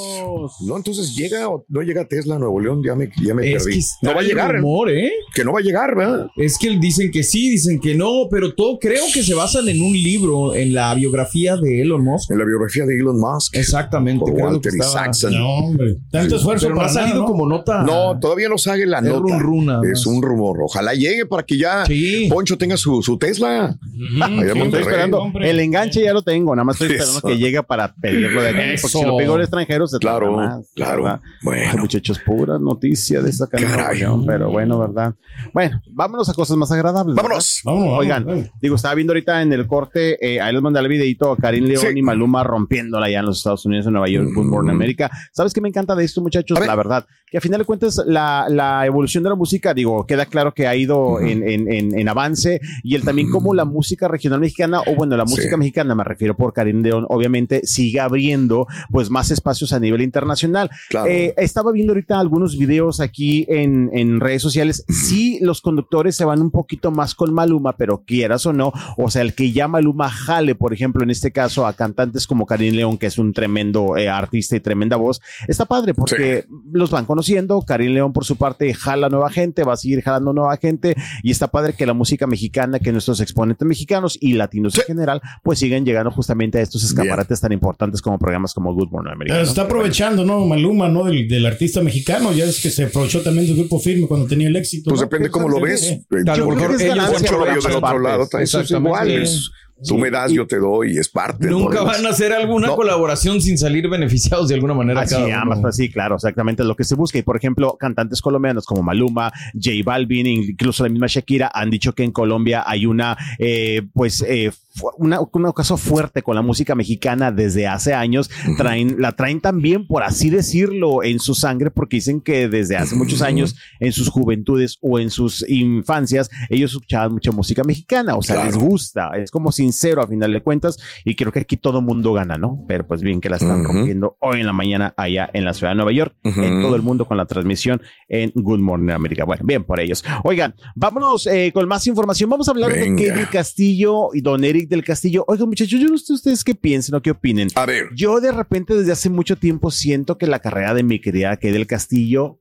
no, 0.62 0.78
entonces 0.78 1.16
llega 1.16 1.48
o 1.50 1.66
no 1.70 1.82
llega 1.82 2.06
Tesla 2.08 2.36
a 2.36 2.40
Nuevo 2.40 2.60
León, 2.60 2.82
ya 2.84 2.96
me, 2.96 3.10
ya 3.24 3.34
me 3.34 3.52
Es 3.54 3.64
perdí. 3.64 3.74
que 3.76 3.80
está 3.80 3.98
no 4.10 4.14
va 4.16 4.22
a 4.22 4.24
llegar, 4.24 4.56
rumor, 4.56 4.90
¿eh? 4.92 5.12
que 5.34 5.44
no 5.44 5.54
va 5.54 5.60
a 5.60 5.64
llegar, 5.64 5.96
¿verdad? 5.96 6.28
Es 6.36 6.58
que 6.58 6.78
dicen 6.78 7.12
que 7.12 7.24
sí, 7.24 7.50
dicen 7.50 7.80
que 7.80 7.96
no, 7.96 8.28
pero 8.30 8.54
todo 8.56 8.78
creo 8.80 9.04
que 9.14 9.24
se 9.24 9.34
basan 9.34 9.68
en 9.70 9.82
un 9.82 9.94
libro, 9.94 10.56
en 10.56 10.74
la 10.74 10.94
biografía 10.96 11.56
de 11.58 11.82
Elon 11.82 12.04
Musk. 12.04 12.32
En 12.32 12.40
la 12.40 12.46
biografía 12.46 12.86
de 12.86 12.96
Elon 12.98 13.20
Musk. 13.20 13.56
Exactamente. 13.56 14.20
Por 14.22 14.34
creo 14.34 14.48
que 14.48 14.54
Walter 14.54 14.74
Isaacson. 14.76 15.34
No, 15.34 15.50
hombre. 15.58 15.98
Tanto 16.12 16.36
esfuerzo 16.38 16.68
Pero 16.68 16.76
no 16.76 16.82
ha 16.82 16.90
salido 16.90 17.16
nada, 17.16 17.20
¿no? 17.22 17.26
como 17.26 17.48
nota. 17.48 17.84
No, 17.84 18.20
todavía 18.20 18.50
no 18.50 18.58
sale 18.58 18.86
la 18.86 18.98
Es 19.00 19.04
nota. 19.04 19.38
run 19.40 19.68
es 19.92 20.06
un 20.06 20.22
rumor. 20.22 20.58
Ojalá 20.64 20.94
llegue 20.94 21.26
para 21.26 21.44
que 21.44 21.58
ya 21.58 21.86
Sí. 21.86 22.28
Poncho 22.30 22.58
tenga 22.58 22.78
su, 22.78 23.02
su 23.02 23.18
Tesla. 23.18 23.78
Estoy 23.94 24.60
Monterrey. 24.60 24.82
esperando. 24.82 25.20
hombre. 25.22 25.50
El 25.50 25.60
enganche 25.60 26.02
ya 26.04 26.14
lo 26.14 26.22
tengo, 26.22 26.56
nada 26.56 26.64
más 26.66 26.76
estoy 26.76 26.96
esperando 26.96 27.20
Eso. 27.20 27.28
que 27.28 27.38
llegue 27.38 27.64
para 27.64 27.94
pedirlo 27.94 28.42
de 28.42 28.50
aquí. 28.50 28.82
Porque 28.82 28.98
si 28.98 29.04
lo 29.06 29.18
pego 29.18 29.37
al 29.38 29.44
extranjero, 29.44 29.88
se 29.88 29.98
Claro, 30.00 30.34
más, 30.36 30.72
claro. 30.76 31.04
¿verdad? 31.04 31.22
Bueno. 31.44 31.72
Ay, 31.72 31.78
muchachos, 31.78 32.20
pura 32.26 32.58
noticia 32.60 33.22
de 33.22 33.30
esta 33.30 33.48
canción. 33.48 34.26
Pero 34.26 34.50
bueno, 34.52 34.80
¿verdad? 34.80 35.16
Bueno, 35.54 35.82
vámonos 35.92 36.30
a 36.30 36.34
cosas 36.34 36.58
más 36.58 36.72
agradables. 36.72 37.16
Vámonos. 37.16 37.62
Vámonos, 37.64 38.00
Oigan, 38.00 38.26
vámonos. 38.26 38.50
digo, 38.62 38.76
estaba 38.76 38.96
viendo 38.96 39.14
ahorita 39.14 39.42
en 39.42 39.54
el 39.54 39.68
corte, 39.68 40.18
eh, 40.26 40.42
ahí 40.42 40.54
les 40.54 40.62
mandé 40.62 40.80
el 40.80 40.88
videito 40.88 41.32
a 41.32 41.38
Karim 41.38 41.66
León 41.66 41.82
Sí. 41.82 41.88
y 41.96 42.02
Maluma 42.02 42.44
rompiéndola 42.44 43.10
ya 43.10 43.20
en 43.20 43.26
los 43.26 43.38
Estados 43.38 43.66
Unidos, 43.66 43.86
en 43.88 43.94
Nueva 43.94 44.10
York, 44.10 44.30
Good 44.34 44.46
Morning 44.46 44.72
América. 44.72 45.10
¿Sabes 45.32 45.54
qué 45.54 45.62
me 45.62 45.70
encanta 45.70 45.96
de 45.96 46.04
esto, 46.06 46.22
muchachos? 46.22 46.60
La 46.60 46.76
verdad, 46.76 47.06
que 47.30 47.38
a 47.38 47.42
final 47.42 47.60
de 47.60 47.66
cuentas 47.66 48.02
la, 48.06 48.48
la 48.50 48.86
evolución 48.86 49.24
de 49.24 49.30
la 49.30 49.36
música, 49.36 49.74
digo, 49.74 50.06
queda 50.06 50.26
claro 50.26 50.54
que 50.54 50.68
ha 50.68 50.76
ido 50.76 51.20
en, 51.20 51.48
en- 51.48 51.72
en- 51.72 51.98
en 51.98 52.10
avance 52.10 52.60
y 52.84 52.96
el 52.96 53.04
también 53.04 53.30
como 53.30 53.54
la 53.54 53.66
música 53.66 54.08
regional 54.08 54.40
mexicana, 54.40 54.82
o 54.86 54.96
bueno, 54.96 55.18
la 55.18 55.26
música 55.26 55.52
Sí. 55.52 55.58
mexicana, 55.58 55.94
me 55.96 56.04
refiero 56.04 56.36
por 56.36 56.54
Karim 56.54 56.82
León, 56.82 57.06
obviamente 57.10 57.62
sigue 57.66 58.00
abriendo 58.00 58.68
pues 58.92 59.10
más 59.10 59.17
espacios 59.32 59.74
a 59.74 59.80
nivel 59.80 60.02
internacional. 60.02 60.70
Claro. 60.90 61.08
Eh, 61.08 61.34
estaba 61.38 61.72
viendo 61.72 61.94
ahorita 61.94 62.20
algunos 62.20 62.58
videos 62.58 63.00
aquí 63.00 63.46
en, 63.50 63.90
en 63.94 64.20
redes 64.20 64.42
sociales. 64.42 64.86
Sí, 64.88 65.40
los 65.42 65.62
conductores 65.62 66.16
se 66.16 66.26
van 66.26 66.42
un 66.42 66.52
poquito 66.52 66.92
más 66.92 67.16
con 67.16 67.34
Maluma, 67.34 67.76
pero 67.78 68.04
quieras 68.06 68.46
o 68.46 68.54
no, 68.54 68.72
o 68.98 69.10
sea, 69.10 69.22
el 69.22 69.34
que 69.34 69.52
ya 69.52 69.68
Maluma 69.68 70.10
jale, 70.10 70.56
por 70.56 70.74
ejemplo, 70.74 71.04
en 71.04 71.10
este 71.10 71.32
caso 71.32 71.66
a 71.66 71.74
cantantes 71.74 72.28
como 72.28 72.46
Karim 72.46 72.76
León, 72.76 72.98
que 72.98 73.08
es 73.08 73.18
un 73.18 73.34
tremendo 73.34 73.98
eh, 73.98 74.10
artista 74.10 74.56
y 74.56 74.60
tremenda 74.60 74.98
voz, 74.98 75.22
está 75.48 75.66
padre 75.66 75.94
porque 75.94 76.46
los 76.72 76.92
van 76.92 77.06
conociendo. 77.06 77.62
Karim 77.62 77.94
León, 77.94 78.14
por 78.14 78.26
su 78.26 78.36
parte, 78.36 78.74
jala 78.74 79.10
nueva 79.10 79.30
gente, 79.30 79.64
va 79.64 79.74
a 79.74 79.78
seguir 79.78 80.02
jalando 80.02 80.34
nueva 80.34 80.58
gente 80.58 80.96
y 81.24 81.32
está 81.32 81.48
padre 81.48 81.74
que 81.74 81.86
la 81.86 81.94
música 81.94 82.28
mexicana, 82.28 82.80
que 82.80 82.92
nuestros 82.92 83.20
exponentes 83.22 83.68
mexicanos 83.68 84.18
y 84.20 84.34
latinos 84.34 84.78
en 84.78 84.84
general, 84.84 85.22
pues 85.44 85.60
siguen 85.60 85.86
llegando 85.86 86.12
justamente 86.12 86.60
a 86.60 86.62
estos 86.62 86.84
escaparates 86.84 87.42
tan 87.42 87.52
importantes 87.52 88.02
como 88.02 88.20
programas 88.20 88.54
como 88.54 88.74
Good 88.74 88.90
Morning 88.92 89.07
America. 89.12 89.36
Eh, 89.36 89.44
¿no? 89.44 89.48
Está 89.50 89.64
aprovechando, 89.64 90.26
¿no? 90.26 90.46
Maluma, 90.46 90.90
¿no? 90.90 91.06
Del, 91.06 91.28
del 91.28 91.46
artista 91.46 91.82
mexicano. 91.82 92.32
Ya 92.34 92.46
es 92.46 92.62
que 92.62 92.70
se 92.70 92.86
aprovechó 92.86 93.22
también 93.22 93.48
del 93.48 93.56
grupo 93.58 93.80
firme 93.80 94.08
cuando 94.08 94.28
tenía 94.28 94.48
el 94.48 94.56
éxito. 94.56 94.90
Pues 94.90 95.02
¿no? 95.02 95.06
depende 95.08 95.30
cómo 95.30 95.50
lo 95.50 95.60
ves. 95.60 95.84
Eh, 95.92 96.02
lo 96.10 96.24
del 96.24 97.58
otro 97.60 97.82
partes. 97.82 98.02
lado. 98.02 98.24
Eso 98.24 98.38
es 98.40 98.54
Exactamente. 98.54 98.88
igual. 98.90 99.12
es- 99.12 99.52
tú 99.88 99.96
me 99.96 100.10
das, 100.10 100.32
yo 100.32 100.48
te 100.48 100.58
doy, 100.58 100.98
es 100.98 101.08
parte. 101.08 101.46
Nunca 101.52 101.76
¿no? 101.82 101.86
van 101.86 102.04
a 102.04 102.10
hacer 102.10 102.34
alguna 102.34 102.66
No. 102.66 102.76
colaboración 102.76 103.40
sin 103.42 103.60
salir 103.60 103.88
beneficiados 103.88 104.48
de 104.48 104.56
alguna 104.56 104.74
manera. 104.74 105.02
Así, 105.02 105.14
cada 105.14 105.28
uno. 105.28 105.36
ambas, 105.40 105.60
pues 105.62 105.76
sí, 105.76 105.92
claro, 105.92 106.16
exactamente 106.16 106.64
es 106.64 106.68
lo 106.68 106.76
que 106.76 106.84
se 106.84 106.96
busca. 106.96 107.20
Y 107.20 107.22
por 107.22 107.38
ejemplo, 107.38 107.78
cantantes 107.80 108.20
colombianos 108.20 108.66
como 108.66 108.82
Maluma, 108.82 109.32
J 109.54 109.70
Balvin, 109.86 110.26
incluso 110.26 110.82
la 110.82 110.90
misma 110.90 111.06
Shakira, 111.08 111.52
han 111.54 111.70
dicho 111.70 111.94
que 111.94 112.04
en 112.04 112.12
Colombia 112.12 112.64
hay 112.66 112.88
una, 112.88 113.16
eh, 113.38 113.84
pues, 113.94 114.26
eh, 114.28 114.52
una, 114.98 115.20
un 115.22 115.52
caso 115.54 115.78
fuerte 115.78 116.22
con 116.22 116.36
la 116.36 116.42
música 116.42 116.76
mexicana 116.76 117.32
desde 117.32 117.68
hace 117.68 117.94
años. 117.94 118.30
Traen, 118.58 118.96
la 119.00 119.12
traen 119.14 119.42
también, 119.42 119.88
por 119.88 120.04
así 120.04 120.30
decirlo, 120.30 121.04
en 121.04 121.20
su 121.20 121.34
sangre, 121.34 121.72
porque 121.72 121.98
dicen 121.98 122.22
que 122.22 122.48
desde 122.48 122.78
hace 122.78 122.96
muchos 122.96 123.22
años, 123.22 123.56
en 123.80 123.92
sus 123.92 124.10
juventudes 124.10 124.78
o 124.82 125.00
en 125.00 125.10
sus 125.10 125.48
infancias, 125.50 126.30
ellos 126.50 126.72
escuchaban 126.72 127.14
mucha 127.14 127.32
música 127.32 127.64
mexicana. 127.64 128.16
O 128.16 128.22
sea, 128.22 128.36
Claro. 128.38 128.52
les 128.52 128.58
gusta, 128.60 129.12
es 129.18 129.32
como 129.32 129.52
sincero 129.52 130.02
a 130.02 130.08
final 130.08 130.32
de 130.34 130.42
cuentas. 130.42 130.78
Y 131.06 131.16
creo 131.16 131.32
que 131.32 131.40
aquí 131.40 131.58
todo 131.58 131.82
mundo 131.82 132.14
gana, 132.14 132.38
¿no? 132.38 132.64
Pero 132.68 132.86
pues 132.88 133.02
bien 133.02 133.22
que 133.22 133.30
la 133.30 133.38
están 133.38 133.62
Ujú. 133.62 133.74
rompiendo 133.74 134.18
hoy 134.22 134.40
en 134.42 134.46
la 134.46 134.54
mañana 134.54 134.94
allá 134.98 135.30
en 135.34 135.46
la 135.46 135.54
ciudad 135.54 135.72
de 135.72 135.76
Nueva 135.78 135.92
York, 135.92 136.16
en 136.24 136.62
todo 136.62 136.76
el 136.76 136.82
mundo 136.82 137.06
con 137.06 137.18
la 137.18 137.26
transmisión 137.26 137.82
en 138.08 138.32
Good 138.36 138.60
Morning 138.60 138.92
America. 138.92 139.24
Bueno, 139.26 139.44
bien 139.46 139.64
por 139.64 139.80
ellos. 139.80 140.04
Oigan, 140.24 140.56
vámonos 140.76 141.28
eh, 141.28 141.52
con 141.54 141.68
más 141.68 141.86
información. 141.88 142.30
Vamos 142.30 142.48
a 142.48 142.52
hablar 142.52 142.72
Venga. 142.74 143.02
de 143.02 143.10
Kelly 143.10 143.26
Castillo 143.26 144.10
y 144.14 144.22
Don 144.22 144.44
Eric 144.44 144.67
del 144.68 144.84
Castillo. 144.84 145.24
Oigan, 145.28 145.48
muchachos, 145.48 145.80
yo 145.80 145.88
no 145.88 145.98
sé 145.98 146.14
ustedes 146.14 146.44
qué 146.44 146.56
piensen 146.56 146.96
o 146.96 147.02
qué 147.02 147.12
opinen. 147.12 147.50
A 147.56 147.66
ver, 147.66 147.90
Yo 147.96 148.20
de 148.20 148.32
repente 148.32 148.74
desde 148.74 148.92
hace 148.92 149.10
mucho 149.10 149.36
tiempo 149.38 149.72
siento 149.72 150.18
que 150.18 150.28
la 150.28 150.40
carrera 150.40 150.74
de 150.74 150.84
mi 150.84 151.00
querida 151.00 151.38
Kelly 151.38 151.54
del 151.54 151.68
Castillo 151.68 152.40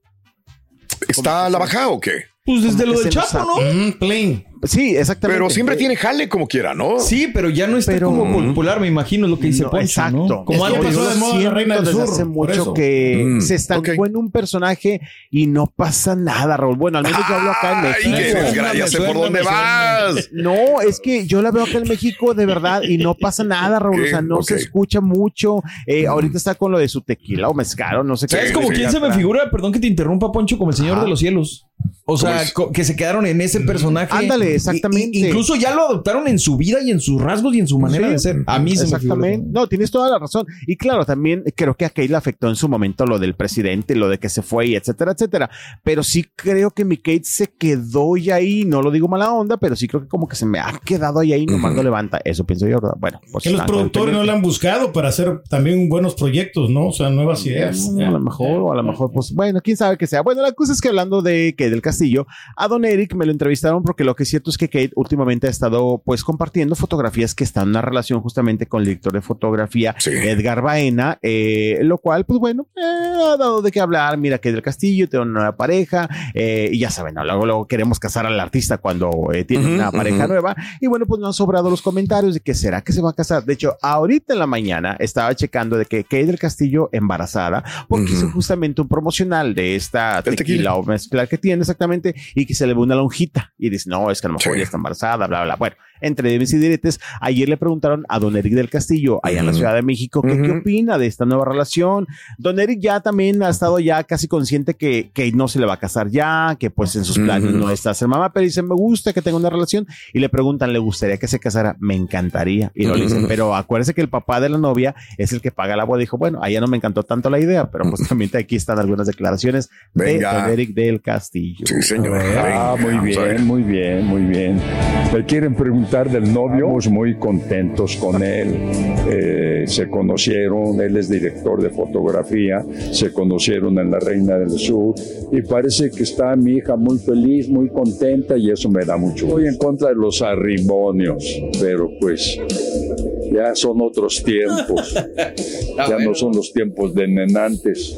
¿está 1.09 1.47
a 1.47 1.51
la 1.51 1.59
baja 1.59 1.89
o 1.89 2.01
qué? 2.01 2.25
Pues 2.47 2.63
desde 2.63 2.87
lo 2.87 2.99
del 2.99 3.11
Chapo, 3.11 3.39
ha- 3.39 3.45
¿no? 3.45 3.75
Mm, 3.75 3.93
plain. 3.99 4.45
Sí, 4.63 4.97
exactamente. 4.97 5.39
Pero 5.39 5.51
siempre 5.51 5.77
tiene 5.77 5.97
jale 5.97 6.29
como 6.29 6.49
quiera, 6.49 6.75
¿no? 6.75 6.99
Sí, 6.99 7.29
pero 7.33 7.51
ya 7.51 7.67
no 7.67 7.77
está 7.77 7.93
Pero- 7.93 8.09
como 8.09 8.43
popular, 8.49 8.81
me 8.81 8.87
imagino, 8.87 9.27
es 9.27 9.31
lo 9.31 9.39
que 9.39 9.49
dice 9.49 9.65
No, 9.65 9.71
Poncho, 9.71 9.85
exacto. 9.85 10.27
¿no? 10.27 10.45
Como 10.45 10.67
Es 10.67 10.75
antes. 10.75 10.87
pasó 10.97 11.01
yo 11.05 11.11
de 11.11 11.15
moda 11.17 11.39
la 11.41 11.51
Reina 11.51 11.75
del 11.77 11.85
desde 11.85 11.99
Sur, 12.01 12.09
hace 12.09 12.25
mucho 12.25 12.73
que 12.75 13.23
Mm, 13.27 13.41
se 13.43 13.55
estancó 13.55 13.91
ok. 13.99 14.07
en 14.07 14.17
un 14.17 14.31
personaje 14.31 15.01
y 15.31 15.47
no 15.47 15.67
pasa 15.67 16.17
nada, 16.17 16.57
Raúl. 16.57 16.77
Bueno, 16.77 16.99
al 16.99 17.05
menos 17.05 17.21
yo 17.29 17.35
hablo 17.35 17.51
acá 17.51 17.81
en 17.81 17.85
Ay, 17.87 17.93
México. 18.11 18.17
qué 18.17 18.43
desgracia, 18.43 18.79
ya 18.81 18.87
sé 18.89 18.99
por 19.03 19.15
dónde 19.15 19.43
vas. 19.43 20.29
No, 20.33 20.81
es 20.81 21.01
que 21.01 21.27
yo 21.27 21.43
la 21.43 21.51
veo 21.51 21.65
acá 21.65 21.79
en 21.79 21.89
México 21.89 22.33
de 22.33 22.47
verdad 22.47 22.83
y 22.83 22.97
no 22.97 23.15
pasa 23.15 23.45
nada, 23.45 23.79
Raúl. 23.79 24.03
O 24.05 24.07
sea, 24.07 24.23
no 24.23 24.43
se 24.43 24.55
escucha 24.57 25.01
mucho. 25.01 25.63
Eh, 25.87 26.07
Ahorita 26.07 26.39
está 26.39 26.55
con 26.55 26.73
lo 26.73 26.79
de 26.79 26.89
su 26.89 27.03
tequila 27.03 27.49
o 27.49 27.55
mezcal 27.55 27.99
o 27.99 28.05
no 28.05 28.17
sé 28.17 28.27
qué. 28.27 28.37
¿Sabes 28.37 28.49
Sí, 28.49 28.55
como 28.55 28.69
quién 28.69 28.91
se 28.91 29.01
me 29.01 29.13
figura? 29.13 29.51
Perdón 29.51 29.73
que 29.73 29.79
te 29.81 29.87
interrumpa, 29.87 30.33
Poncho, 30.33 30.57
como 30.57 30.71
el 30.71 30.77
Señor 30.77 31.01
de 31.03 31.09
los 31.09 31.19
Cielos. 31.21 31.67
O 32.09 32.17
sea, 32.17 32.43
es? 32.43 32.53
co- 32.53 32.71
que 32.71 32.85
se 32.85 32.95
quedaron 32.95 33.27
en 33.27 33.41
ese 33.41 33.61
personaje. 33.63 34.09
Ándale, 34.17 34.47
Y- 34.47 34.53
y- 34.53 34.55
exactamente. 34.55 35.19
incluso 35.19 35.57
ya 35.57 35.75
lo 35.75 35.83
adoptaron 35.89 36.29
en 36.29 36.39
su 36.39 36.57
vida 36.57 36.79
y 36.81 36.91
en 36.93 37.01
sus 37.01 37.21
rasgos 37.21 37.55
y 37.55 37.59
en 37.59 37.67
su 37.67 37.79
manera 37.81 38.07
Sí, 38.07 38.13
de 38.13 38.19
ser. 38.21 38.37
A 38.47 38.59
mí 38.61 38.77
se 38.77 38.85
me 38.87 38.91
Exactamente. 38.97 39.49
No, 39.51 39.67
tienes 39.67 39.91
toda 39.91 40.09
la 40.09 40.19
razón. 40.19 40.47
Y 40.69 40.77
claro, 40.77 41.05
también 41.05 41.43
creo 41.57 41.75
que 41.75 41.85
a 41.85 41.91
Kate 41.91 42.09
le 42.09 42.17
afectó 42.17 42.49
en 42.49 42.55
su 42.55 42.69
momento 42.69 43.07
lo 43.07 43.19
del 43.19 43.35
presidente, 43.35 43.97
lo 43.97 44.09
de 44.09 44.19
que 44.19 44.29
se 44.29 44.43
fue 44.43 44.67
y 44.69 44.77
etcétera, 44.77 45.13
etcétera. 45.13 45.51
Pero 45.83 46.03
sí 46.05 46.25
creo 46.37 46.71
que 46.71 46.85
mi 46.85 46.97
Kate 46.97 47.25
se 47.25 47.49
quedó 47.49 48.17
ya 48.17 48.37
ahí. 48.37 48.65
No 48.65 48.83
lo 48.83 48.91
digo 48.93 49.09
mala 49.09 49.33
onda, 49.33 49.57
pero 49.57 49.75
sí 49.75 49.89
creo 49.89 50.03
que 50.03 50.09
como 50.09 50.29
que 50.29 50.37
se 50.37 50.47
me 50.47 50.61
ha 50.61 50.81
quedado 50.85 51.19
ahí, 51.19 51.33
ahí 51.33 51.45
nomás 51.47 51.75
no 51.75 51.83
levanta. 51.83 52.21
Eso 52.25 52.45
pienso 52.45 52.69
yo, 52.69 52.81
¿verdad? 52.81 52.97
Bueno, 53.01 53.21
pues 53.33 53.43
Que 53.45 53.51
los 53.51 53.63
productores 53.63 54.15
no 54.15 54.23
la 54.23 54.33
han 54.35 54.43
buscado 54.43 54.93
para 54.93 55.09
hacer 55.09 55.43
también 55.51 55.89
buenos 55.89 56.15
proyectos, 56.15 56.71
¿no? 56.71 56.87
O 56.87 56.93
sea, 56.93 57.11
nuevas 57.11 57.45
ideas. 57.47 57.91
Mm, 57.93 58.01
A 58.03 58.11
lo 58.13 58.21
mejor, 58.21 58.61
o 58.61 58.73
a 58.73 58.77
lo 58.77 58.83
mejor, 58.85 59.11
pues 59.13 59.33
bueno, 59.33 59.61
quién 59.61 59.77
sabe 59.77 59.97
que 59.99 60.07
sea. 60.07 60.23
Bueno, 60.23 60.41
la 60.43 60.53
cosa 60.53 60.73
es 60.73 60.81
que 60.81 60.89
hablando 60.89 61.21
de 61.21 61.55
Kate 61.59 61.71
del 61.71 61.83
Castillo, 61.97 62.27
a 62.57 62.69
Don 62.69 62.85
Eric 62.85 63.15
me 63.15 63.25
lo 63.25 63.33
entrevistaron 63.33 63.83
porque 63.83 64.05
lo 64.05 64.15
que 64.15 64.25
es 64.25 64.29
cierto 64.29 64.51
es 64.51 64.59
que 64.59 64.69
Kate 64.69 64.91
últimamente 64.97 65.47
ha 65.47 65.51
estado 65.51 66.03
pues 66.05 66.23
compartiendo 66.25 66.75
fotografías 66.75 67.35
que 67.35 67.43
están 67.45 67.65
en 67.65 67.69
una 67.71 67.81
relación 67.83 68.21
justamente 68.21 68.67
con 68.67 68.81
el 68.81 68.87
director 68.87 69.13
de 69.15 69.23
fotografía 69.23 69.95
Sí. 69.99 70.11
Edgar 70.11 70.61
Baena, 70.63 71.19
eh, 71.23 71.79
lo 71.83 71.99
cual, 71.99 72.25
pues 72.27 72.39
bueno, 72.39 72.67
eh, 72.77 72.81
ha 72.83 73.37
dado 73.39 73.63
de 73.63 73.71
qué 73.71 73.81
hablar. 73.81 74.19
Mira 74.19 74.37
Kate 74.39 74.53
del 74.53 74.63
Castillo, 74.63 75.09
tiene 75.09 75.25
una 75.25 75.33
nueva 75.41 75.57
pareja, 75.57 76.09
eh, 76.35 76.69
y 76.73 76.79
ya 76.81 76.91
saben, 76.91 77.15
¿no? 77.15 77.25
luego, 77.25 77.47
luego 77.47 77.67
queremos 77.67 77.99
casar 77.99 78.27
al 78.27 78.39
artista 78.39 78.79
cuando 78.79 79.11
tiene 79.47 79.75
una 79.75 79.91
pareja 79.91 80.27
nueva. 80.27 80.55
Y 80.81 80.87
bueno, 80.87 81.07
pues 81.07 81.21
no 81.21 81.29
han 81.29 81.33
sobrado 81.33 81.71
los 81.71 81.81
comentarios 81.83 82.35
de 82.35 82.41
que 82.41 82.55
será 82.55 82.83
que 82.83 82.93
se 82.93 83.01
va 83.01 83.11
a 83.11 83.15
casar. 83.15 83.45
De 83.45 83.55
hecho, 83.55 83.77
ahorita 83.81 84.35
en 84.35 84.39
la 84.41 84.47
mañana 84.47 84.97
estaba 84.99 85.35
checando 85.35 85.77
de 85.79 85.87
que 85.87 86.05
Kate 86.05 86.27
del 86.27 86.39
Castillo 86.39 86.89
embarazada, 86.93 87.65
porque 87.89 88.07
Ujú. 88.07 88.15
hizo 88.15 88.31
justamente 88.31 88.81
un 88.83 88.89
promocional 88.89 89.55
de 89.55 89.77
esta 89.77 90.23
tequila, 90.23 90.37
tequila. 90.37 90.75
o 90.75 90.83
mezcla 90.83 91.27
que 91.27 91.39
tiene 91.39 91.61
exactamente 91.61 91.86
y 92.35 92.47
que 92.47 92.55
se 92.55 92.67
le 92.67 92.75
ve 92.75 92.81
una 92.81 92.95
lonjita 92.95 93.53
y 93.59 93.71
dice, 93.71 93.89
no, 93.91 94.11
es 94.11 94.21
que 94.21 94.27
a 94.27 94.31
lo 94.31 94.35
mejor 94.39 94.53
Sí. 94.55 94.59
ya 94.59 94.65
está 94.65 94.77
embarazada, 94.77 95.17
bla, 95.17 95.27
bla, 95.27 95.45
bla. 95.45 95.57
Bueno, 95.57 95.77
entre 96.01 96.31
dimes 96.31 96.53
y 96.53 96.59
diretes, 96.59 97.01
ayer 97.21 97.49
le 97.49 97.57
preguntaron 97.57 98.05
a 98.09 98.21
don 98.21 98.37
Eric 98.37 98.55
del 98.55 98.71
Castillo, 98.71 99.19
allá 99.25 99.41
en 99.41 99.47
la. 99.47 99.57
Ciudad 99.57 99.75
de 99.75 99.83
México, 99.83 100.23
que 100.23 100.41
qué 100.43 100.51
opina 100.51 100.99
de 100.99 101.07
esta 101.07 101.25
nueva 101.25 101.45
relación. 101.45 102.07
Don 102.39 102.61
Eric 102.61 102.81
ya 102.81 103.01
también 103.01 103.43
ha 103.43 103.49
estado 103.49 103.79
ya 103.79 104.05
casi 104.05 104.29
consciente 104.29 104.75
que, 104.75 105.11
que 105.13 105.33
no 105.33 105.49
se 105.49 105.59
le 105.59 105.67
va 105.67 105.75
a 105.75 105.79
casar 105.79 106.09
ya, 106.11 106.57
que 106.61 106.71
pues 106.71 106.95
en 106.97 107.05
sus 107.05 107.19
planes 107.19 107.53
no 107.53 107.71
está 107.71 107.95
ser 107.95 108.09
mamá, 108.09 108.33
pero 108.33 108.45
dice, 108.45 108.63
me 108.63 108.75
gusta 108.75 109.13
que 109.13 109.23
tenga 109.23 109.37
una 109.39 109.51
relación 109.51 109.87
y 110.13 110.19
le 110.19 110.29
preguntan, 110.29 110.73
¿le 110.73 110.79
gustaría 110.79 111.17
que 111.17 111.27
se 111.27 111.39
casara? 111.39 111.77
Me 111.81 111.95
encantaría. 111.95 112.71
Y 112.75 112.87
lo 112.87 112.95
le 112.95 113.05
dicen, 113.05 113.27
pero 113.27 113.55
acuérdese 113.55 113.95
que 113.95 114.03
el 114.03 114.09
papá 114.09 114.41
de 114.41 114.49
la 114.49 114.59
novia 114.59 114.95
es 115.17 115.33
el 115.33 115.41
que 115.41 115.51
paga 115.51 115.77
la 115.77 115.85
boda. 115.85 116.01
Dijo, 116.01 116.19
bueno, 116.19 116.41
allá 116.43 116.61
no 116.61 116.67
me 116.67 116.77
encantó 116.77 117.03
tanto 117.03 117.31
la 117.31 117.39
idea, 117.39 117.71
pero 117.71 117.85
pues 117.89 118.07
también 118.07 118.31
aquí 118.37 118.57
están 118.57 118.79
algunas 118.79 119.07
declaraciones 119.07 119.71
Venga. 119.95 120.35
de 120.35 120.41
don 120.43 120.51
Eric 120.51 120.75
del 120.75 121.01
Castillo. 121.01 121.67
Sí, 121.67 121.81
señor. 121.81 122.21
Ah, 122.21 122.77
muy 122.79 122.99
bien, 122.99 123.47
muy 123.47 123.63
bien, 123.63 124.05
muy 124.05 124.23
bien. 124.23 124.61
Me 125.13 125.25
quieren 125.25 125.55
preguntar 125.55 125.86
del 125.91 126.33
novio. 126.33 126.67
Estamos 126.67 126.89
muy 126.89 127.15
contentos 127.17 127.97
con 127.97 128.21
él. 128.23 128.57
Eh, 129.09 129.65
se 129.67 129.89
conocieron, 129.89 130.81
él 130.81 130.97
es 130.97 131.09
director 131.09 131.63
de 131.63 131.71
fotografía, 131.71 132.65
se 132.91 133.13
conocieron 133.13 133.79
en 133.79 133.93
La 133.93 134.01
Reina 134.01 134.37
del 134.37 134.51
Sur 134.51 134.97
y 135.31 135.43
parece 135.43 135.91
que 135.91 136.03
está 136.03 136.35
mi 136.35 136.55
hija 136.55 136.77
muy 136.77 136.99
feliz, 136.99 137.49
muy 137.49 137.69
contenta 137.69 138.37
y 138.37 138.51
eso 138.51 138.69
me 138.69 138.85
da 138.85 138.97
mucho. 138.97 139.27
Estoy 139.27 139.47
en 139.47 139.57
contra 139.59 139.91
de 139.91 139.95
los 139.95 140.23
arrimonios, 140.23 141.41
pero 141.61 141.89
pues 142.01 142.37
ya 143.33 143.55
son 143.55 143.81
otros 143.81 144.23
tiempos. 144.25 144.95
Ya 145.77 145.99
no 145.99 146.15
son 146.15 146.35
los 146.35 146.55
tiempos 146.55 146.95
de 146.95 147.07
nenantes. 147.07 147.95